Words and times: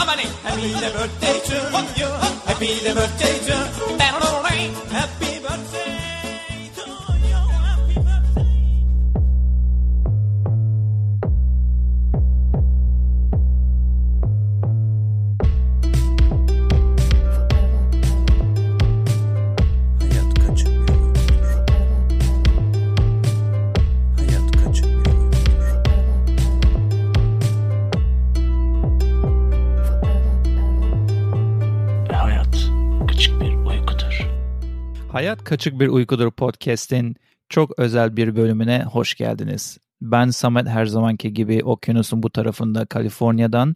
Happy 0.00 0.72
birthday 0.72 1.40
to 1.44 1.56
you. 1.98 2.06
Happy 2.46 2.94
birthday 2.94 3.36
to 3.44 3.96
Happy 3.98 4.09
Kaçık 35.50 35.80
Bir 35.80 35.88
Uykudur 35.88 36.30
podcast'in 36.30 37.16
çok 37.48 37.78
özel 37.78 38.16
bir 38.16 38.36
bölümüne 38.36 38.84
hoş 38.84 39.14
geldiniz. 39.14 39.78
Ben 40.00 40.30
Samet 40.30 40.68
her 40.68 40.86
zamanki 40.86 41.34
gibi 41.34 41.64
okyanusun 41.64 42.22
bu 42.22 42.30
tarafında 42.30 42.86
Kaliforniya'dan, 42.86 43.74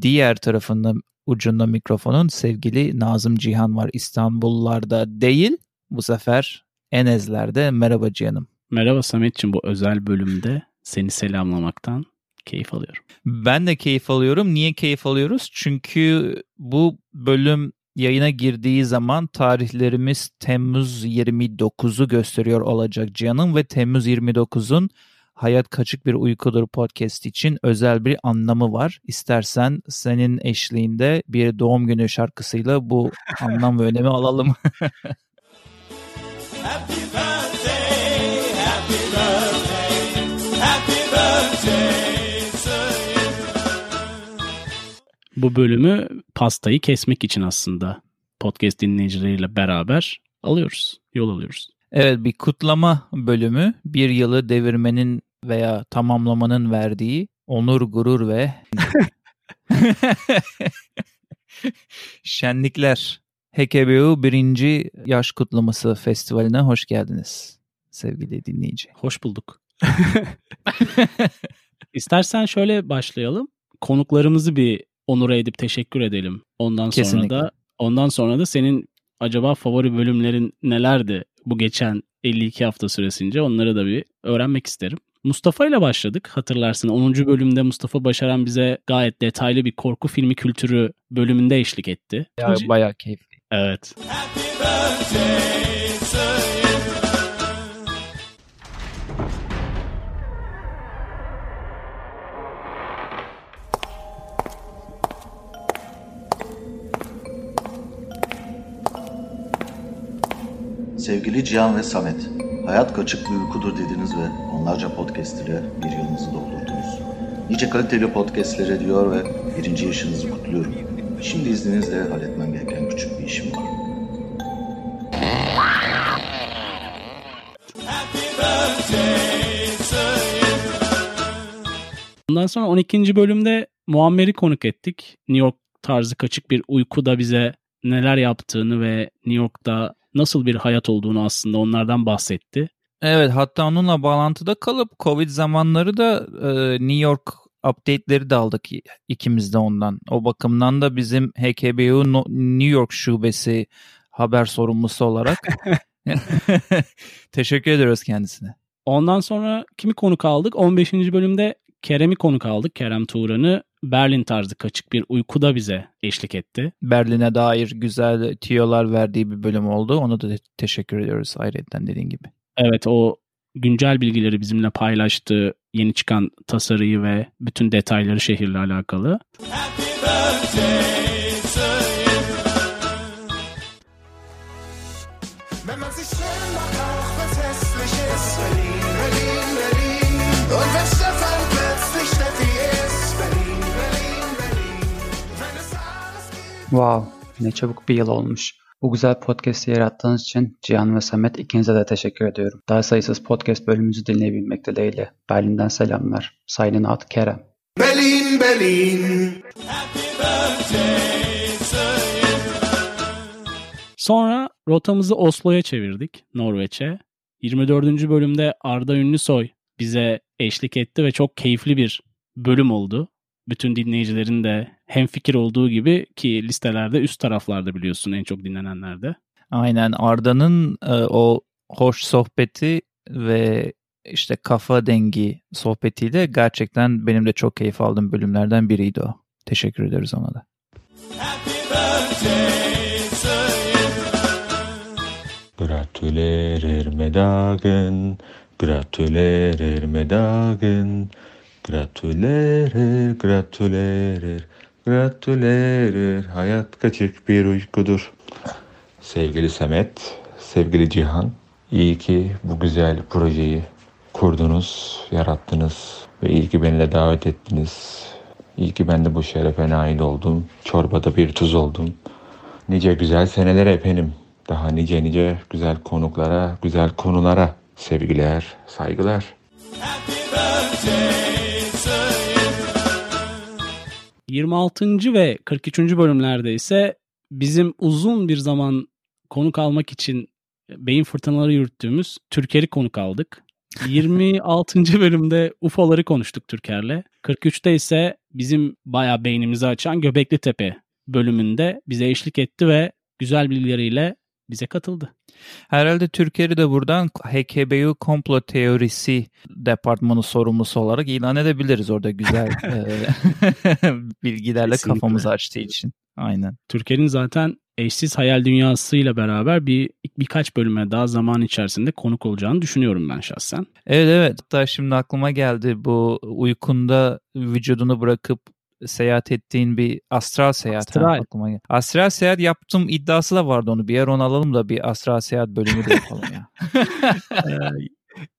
diğer 0.00 0.36
tarafında 0.36 0.94
ucunda 1.26 1.66
mikrofonun 1.66 2.28
sevgili 2.28 3.00
Nazım 3.00 3.36
Cihan 3.36 3.76
var 3.76 3.90
İstanbullarda 3.92 5.20
değil, 5.20 5.56
bu 5.90 6.02
sefer 6.02 6.64
Enezler'de. 6.92 7.70
Merhaba 7.70 8.12
Cihan'ım. 8.12 8.48
Merhaba 8.70 9.02
Samet'ciğim 9.02 9.52
bu 9.52 9.60
özel 9.64 10.06
bölümde 10.06 10.62
seni 10.82 11.10
selamlamaktan 11.10 12.04
keyif 12.44 12.74
alıyorum. 12.74 13.02
Ben 13.26 13.66
de 13.66 13.76
keyif 13.76 14.10
alıyorum. 14.10 14.54
Niye 14.54 14.72
keyif 14.72 15.06
alıyoruz? 15.06 15.48
Çünkü 15.52 16.34
bu 16.58 16.98
bölüm 17.14 17.72
yayına 17.96 18.30
girdiği 18.30 18.84
zaman 18.84 19.26
tarihlerimiz 19.26 20.30
Temmuz 20.40 21.04
29'u 21.04 22.08
gösteriyor 22.08 22.60
olacak 22.60 23.14
canım 23.14 23.56
ve 23.56 23.64
Temmuz 23.64 24.06
29'un 24.06 24.90
Hayat 25.34 25.68
Kaçık 25.68 26.06
Bir 26.06 26.14
Uykudur 26.14 26.66
podcast 26.66 27.26
için 27.26 27.58
özel 27.62 28.04
bir 28.04 28.18
anlamı 28.22 28.72
var. 28.72 29.00
İstersen 29.04 29.82
senin 29.88 30.40
eşliğinde 30.42 31.22
bir 31.28 31.58
doğum 31.58 31.86
günü 31.86 32.08
şarkısıyla 32.08 32.90
bu 32.90 33.10
anlam 33.40 33.78
ve 33.78 33.82
önemi 33.82 34.08
alalım. 34.08 34.54
Happy 36.62 36.92
birthday. 36.92 38.54
Happy 38.64 38.92
birthday. 38.92 39.45
Bu 45.36 45.56
bölümü 45.56 46.08
pastayı 46.34 46.80
kesmek 46.80 47.24
için 47.24 47.42
aslında 47.42 48.02
podcast 48.40 48.80
dinleyicileriyle 48.80 49.56
beraber 49.56 50.20
alıyoruz. 50.42 51.00
Yol 51.14 51.30
alıyoruz. 51.30 51.70
Evet 51.92 52.24
bir 52.24 52.32
kutlama 52.32 53.08
bölümü 53.12 53.74
bir 53.84 54.10
yılı 54.10 54.48
devirmenin 54.48 55.22
veya 55.44 55.84
tamamlamanın 55.84 56.72
verdiği 56.72 57.28
onur, 57.46 57.80
gurur 57.80 58.28
ve 58.28 58.54
şenlikler. 62.22 63.20
HKBU 63.52 64.22
birinci 64.22 64.90
yaş 65.06 65.32
kutlaması 65.32 65.94
festivaline 65.94 66.60
hoş 66.60 66.86
geldiniz 66.86 67.58
sevgili 67.90 68.44
dinleyici. 68.44 68.88
Hoş 68.94 69.22
bulduk. 69.22 69.62
İstersen 71.92 72.46
şöyle 72.46 72.88
başlayalım. 72.88 73.48
Konuklarımızı 73.80 74.56
bir 74.56 74.84
onur 75.06 75.30
edip 75.30 75.58
teşekkür 75.58 76.00
edelim. 76.00 76.42
Ondan 76.58 76.90
Kesinlikle. 76.90 77.28
sonra 77.28 77.42
da 77.42 77.50
ondan 77.78 78.08
sonra 78.08 78.38
da 78.38 78.46
senin 78.46 78.88
acaba 79.20 79.54
favori 79.54 79.96
bölümlerin 79.96 80.52
nelerdi 80.62 81.24
bu 81.46 81.58
geçen 81.58 82.02
52 82.24 82.64
hafta 82.64 82.88
süresince 82.88 83.42
onları 83.42 83.76
da 83.76 83.86
bir 83.86 84.04
öğrenmek 84.24 84.66
isterim. 84.66 84.98
Mustafa 85.24 85.66
ile 85.66 85.80
başladık 85.80 86.28
hatırlarsın 86.32 86.88
10. 86.88 87.14
bölümde 87.14 87.62
Mustafa 87.62 88.04
Başaran 88.04 88.46
bize 88.46 88.78
gayet 88.86 89.22
detaylı 89.22 89.64
bir 89.64 89.72
korku 89.72 90.08
filmi 90.08 90.34
kültürü 90.34 90.92
bölümünde 91.10 91.58
eşlik 91.58 91.88
etti. 91.88 92.26
Ya, 92.40 92.54
bayağı 92.68 92.94
keyifli. 92.94 93.36
Evet. 93.52 93.94
Happy 94.08 94.40
birthday 94.40 96.65
Sevgili 111.06 111.44
Cihan 111.44 111.76
ve 111.76 111.82
Samet, 111.82 112.30
hayat 112.66 112.94
kaçık 112.94 113.20
bir 113.30 113.36
uykudur 113.36 113.76
dediniz 113.76 114.10
ve 114.16 114.28
onlarca 114.54 114.94
podcast 114.94 115.42
ile 115.42 115.62
bir 115.84 115.90
yılınızı 115.90 116.26
doldurdunuz. 116.32 117.00
Nice 117.50 117.68
kaliteli 117.68 118.12
podcastlere 118.12 118.80
diyor 118.80 119.12
ve 119.12 119.24
birinci 119.58 119.86
yaşınızı 119.86 120.30
kutluyorum. 120.30 120.74
Şimdi 121.22 121.48
izninizle 121.48 122.02
halletmem 122.02 122.52
gereken 122.52 122.88
küçük 122.88 123.20
bir 123.20 123.26
işim 123.26 123.52
var. 123.52 123.62
Ondan 132.30 132.46
sonra 132.46 132.66
12. 132.66 133.16
bölümde 133.16 133.66
Muammer'i 133.86 134.32
konuk 134.32 134.64
ettik. 134.64 135.16
New 135.28 135.46
York 135.46 135.56
tarzı 135.82 136.16
kaçık 136.16 136.50
bir 136.50 136.62
uykuda 136.68 137.18
bize 137.18 137.54
neler 137.84 138.16
yaptığını 138.16 138.80
ve 138.80 139.10
New 139.26 139.42
York'ta 139.42 139.94
nasıl 140.16 140.46
bir 140.46 140.54
hayat 140.54 140.88
olduğunu 140.88 141.24
aslında 141.24 141.58
onlardan 141.58 142.06
bahsetti. 142.06 142.68
Evet 143.02 143.30
hatta 143.30 143.64
onunla 143.64 144.02
bağlantıda 144.02 144.54
kalıp 144.54 144.98
Covid 145.00 145.28
zamanları 145.28 145.96
da 145.96 146.26
e, 146.42 146.72
New 146.72 146.94
York 146.94 147.32
update'leri 147.68 148.30
de 148.30 148.34
aldık 148.34 148.62
ikimiz 149.08 149.52
de 149.52 149.58
ondan. 149.58 149.98
O 150.10 150.24
bakımdan 150.24 150.82
da 150.82 150.96
bizim 150.96 151.28
HKBU 151.28 152.12
No- 152.12 152.24
New 152.28 152.70
York 152.70 152.92
şubesi 152.92 153.66
haber 154.10 154.44
sorumlusu 154.44 155.04
olarak 155.04 155.38
teşekkür 157.32 157.70
ediyoruz 157.70 158.02
kendisine. 158.02 158.54
Ondan 158.84 159.20
sonra 159.20 159.64
kimi 159.76 159.94
konuk 159.94 160.24
aldık? 160.24 160.56
15. 160.56 160.92
bölümde 160.92 161.54
Kerem'i 161.82 162.16
konuk 162.16 162.46
aldık. 162.46 162.74
Kerem 162.74 163.06
Tuğran'ı 163.06 163.62
Berlin 163.82 164.24
tarzı 164.24 164.54
kaçık 164.54 164.92
bir 164.92 165.04
uykuda 165.08 165.54
bize 165.54 165.84
eşlik 166.02 166.34
etti. 166.34 166.72
Berlin'e 166.82 167.34
dair 167.34 167.70
güzel 167.74 168.36
tiyolar 168.36 168.92
verdiği 168.92 169.30
bir 169.30 169.42
bölüm 169.42 169.68
oldu. 169.68 169.96
Ona 169.96 170.20
da 170.20 170.28
te- 170.28 170.38
teşekkür 170.56 170.98
ediyoruz 170.98 171.34
ayrıca 171.38 171.64
dediğin 171.80 172.08
gibi. 172.08 172.28
Evet 172.56 172.86
o 172.86 173.16
güncel 173.54 174.00
bilgileri 174.00 174.40
bizimle 174.40 174.70
paylaştı. 174.70 175.54
Yeni 175.74 175.94
çıkan 175.94 176.30
tasarıyı 176.46 177.02
ve 177.02 177.26
bütün 177.40 177.72
detayları 177.72 178.20
şehirle 178.20 178.58
alakalı. 178.58 179.18
Happy 179.50 179.82
birthday 179.82 181.15
Wow, 196.70 197.10
ne 197.40 197.50
çabuk 197.50 197.88
bir 197.88 197.94
yıl 197.94 198.08
olmuş. 198.08 198.54
Bu 198.82 198.92
güzel 198.92 199.20
podcast'i 199.20 199.70
yarattığınız 199.70 200.22
için 200.22 200.58
Cihan 200.62 200.96
ve 200.96 201.00
Samet 201.00 201.38
ikinize 201.38 201.74
de 201.74 201.86
teşekkür 201.86 202.26
ediyorum. 202.26 202.60
Daha 202.68 202.82
sayısız 202.82 203.22
podcast 203.22 203.66
bölümümüzü 203.66 204.06
dinleyebilmek 204.06 204.66
dileğiyle. 204.66 205.10
Berlin'den 205.30 205.68
selamlar. 205.68 206.38
Signing 206.46 206.88
out 206.88 207.08
Kerem. 207.08 207.42
Berlin, 207.78 208.40
Berlin. 208.40 209.42
Happy 209.66 209.98
birthday. 209.98 211.06
Sonra 213.96 214.48
rotamızı 214.68 215.14
Oslo'ya 215.14 215.62
çevirdik, 215.62 216.24
Norveç'e. 216.34 216.98
24. 217.42 218.08
bölümde 218.08 218.54
Arda 218.60 218.96
Ünlüsoy 218.96 219.48
bize 219.78 220.20
eşlik 220.38 220.76
etti 220.76 221.04
ve 221.04 221.12
çok 221.12 221.36
keyifli 221.36 221.76
bir 221.76 222.00
bölüm 222.36 222.70
oldu. 222.70 223.08
Bütün 223.48 223.76
dinleyicilerin 223.76 224.44
de 224.44 224.75
hemfikir 224.86 225.34
olduğu 225.34 225.68
gibi 225.68 226.06
ki 226.16 226.42
listelerde 226.42 227.00
üst 227.00 227.20
taraflarda 227.20 227.74
biliyorsun 227.74 228.12
en 228.12 228.24
çok 228.24 228.44
dinlenenlerde. 228.44 229.14
Aynen 229.50 229.92
Arda'nın 229.92 230.78
e, 230.82 230.92
o 230.92 231.40
hoş 231.70 232.04
sohbeti 232.04 232.80
ve 233.10 233.72
işte 234.04 234.36
kafa 234.36 234.86
dengi 234.86 235.40
sohbetiyle 235.52 236.26
gerçekten 236.26 237.06
benim 237.06 237.26
de 237.26 237.32
çok 237.32 237.56
keyif 237.56 237.80
aldığım 237.80 238.12
bölümlerden 238.12 238.68
biriydi 238.68 239.00
o. 239.00 239.14
Teşekkür 239.46 239.84
ederiz 239.84 240.14
ona 240.14 240.34
da. 240.34 240.46
Gratulerer 245.58 246.86
med 246.94 247.14
dagen, 247.14 248.18
gratulerer 248.58 249.84
med 249.86 250.10
dagen, 250.10 251.08
gratulerer, 253.18 254.42
gratulerer, 254.86 256.24
hayat 256.24 256.78
kaçık 256.78 257.28
bir 257.28 257.44
uykudur. 257.44 258.12
Sevgili 259.00 259.50
Samet, 259.50 260.18
sevgili 260.38 260.90
Cihan, 260.90 261.30
iyi 261.72 261.98
ki 261.98 262.32
bu 262.44 262.60
güzel 262.60 262.98
projeyi 263.10 263.62
kurdunuz, 264.12 265.00
yarattınız 265.10 266.06
ve 266.22 266.30
iyi 266.30 266.48
ki 266.48 266.62
beni 266.62 266.78
de 266.78 266.92
davet 266.92 267.26
ettiniz. 267.26 268.06
İyi 268.56 268.72
ki 268.72 268.88
ben 268.88 269.04
de 269.04 269.14
bu 269.14 269.22
şerefe 269.22 269.68
nail 269.68 269.98
oldum. 269.98 270.46
Çorbada 270.64 271.16
bir 271.16 271.32
tuz 271.32 271.54
oldum. 271.54 271.94
Nice 272.68 272.94
güzel 272.94 273.26
senelere 273.26 273.72
efendim. 273.72 274.14
Daha 274.48 274.68
nice 274.68 275.04
nice 275.04 275.38
güzel 275.50 275.76
konuklara, 275.76 276.58
güzel 276.62 276.90
konulara 276.90 277.54
sevgiler, 277.76 278.46
saygılar. 278.66 279.24
Happy 279.80 280.12
birthday. 280.12 281.35
26. 284.28 285.14
ve 285.14 285.38
43. 285.44 285.78
bölümlerde 285.78 286.54
ise 286.54 286.98
bizim 287.30 287.74
uzun 287.78 288.28
bir 288.28 288.36
zaman 288.36 288.88
konuk 289.30 289.58
almak 289.58 289.92
için 289.92 290.28
beyin 290.70 291.04
fırtınaları 291.04 291.52
yürüttüğümüz 291.52 292.18
Türker'i 292.30 292.66
konuk 292.66 292.98
aldık. 292.98 293.42
26. 293.88 295.00
bölümde 295.00 295.52
UFO'ları 295.60 296.04
konuştuk 296.04 296.48
Türker'le. 296.48 297.02
43'te 297.22 297.74
ise 297.74 298.16
bizim 298.32 298.76
bayağı 298.86 299.24
beynimizi 299.24 299.66
açan 299.66 300.00
Göbekli 300.00 300.38
Tepe 300.38 300.76
bölümünde 301.08 301.80
bize 301.86 302.08
eşlik 302.08 302.38
etti 302.38 302.68
ve 302.68 302.92
güzel 303.18 303.50
bilgileriyle 303.50 304.16
bize 304.50 304.66
katıldı. 304.66 305.14
Herhalde 305.68 306.08
Türkiye'yi 306.08 306.56
de 306.56 306.68
buradan 306.68 307.08
HKBU 307.08 307.94
komplo 307.94 308.40
teorisi 308.40 309.26
departmanı 309.50 310.22
sorumlusu 310.22 310.80
olarak 310.80 311.08
ilan 311.08 311.36
edebiliriz 311.36 311.90
orada 311.90 312.10
güzel 312.10 312.48
e, 312.64 312.86
bilgilerle 314.22 314.70
Kesinlikle. 314.70 315.00
kafamızı 315.00 315.30
açtığı 315.30 315.60
için. 315.60 315.92
Aynen. 316.16 316.56
Türker'in 316.68 317.06
zaten 317.06 317.56
eşsiz 317.78 318.18
hayal 318.18 318.44
dünyasıyla 318.44 319.16
beraber 319.16 319.66
bir 319.66 319.90
birkaç 320.18 320.56
bölüme 320.56 320.90
daha 320.90 321.06
zaman 321.06 321.42
içerisinde 321.42 321.92
konuk 321.92 322.26
olacağını 322.26 322.62
düşünüyorum 322.62 323.08
ben 323.08 323.20
şahsen. 323.20 323.66
Evet 323.86 324.08
evet. 324.08 324.38
Hatta 324.42 324.66
şimdi 324.66 324.94
aklıma 324.94 325.30
geldi 325.30 325.84
bu 325.84 326.18
uykunda 326.22 327.20
vücudunu 327.36 328.00
bırakıp 328.00 328.40
seyahat 328.86 329.32
ettiğin 329.32 329.76
bir 329.76 330.00
astral 330.10 330.52
seyahat. 330.52 330.96
ha, 330.96 331.00
Astral. 331.00 331.20
aklıma 331.20 331.50
geldi. 331.50 331.60
Astral 331.68 332.10
seyahat 332.10 332.38
yaptım 332.40 332.86
iddiası 332.88 333.36
da 333.36 333.46
vardı 333.46 333.70
onu. 333.70 333.88
Bir 333.88 333.94
yer 333.94 334.06
onu 334.06 334.22
alalım 334.22 334.54
da 334.54 334.68
bir 334.68 334.90
astral 334.90 335.20
seyahat 335.20 335.48
bölümü 335.48 335.84
de 335.84 335.94
yapalım 335.94 336.24
ya. 336.34 336.48
Ee, 337.32 337.58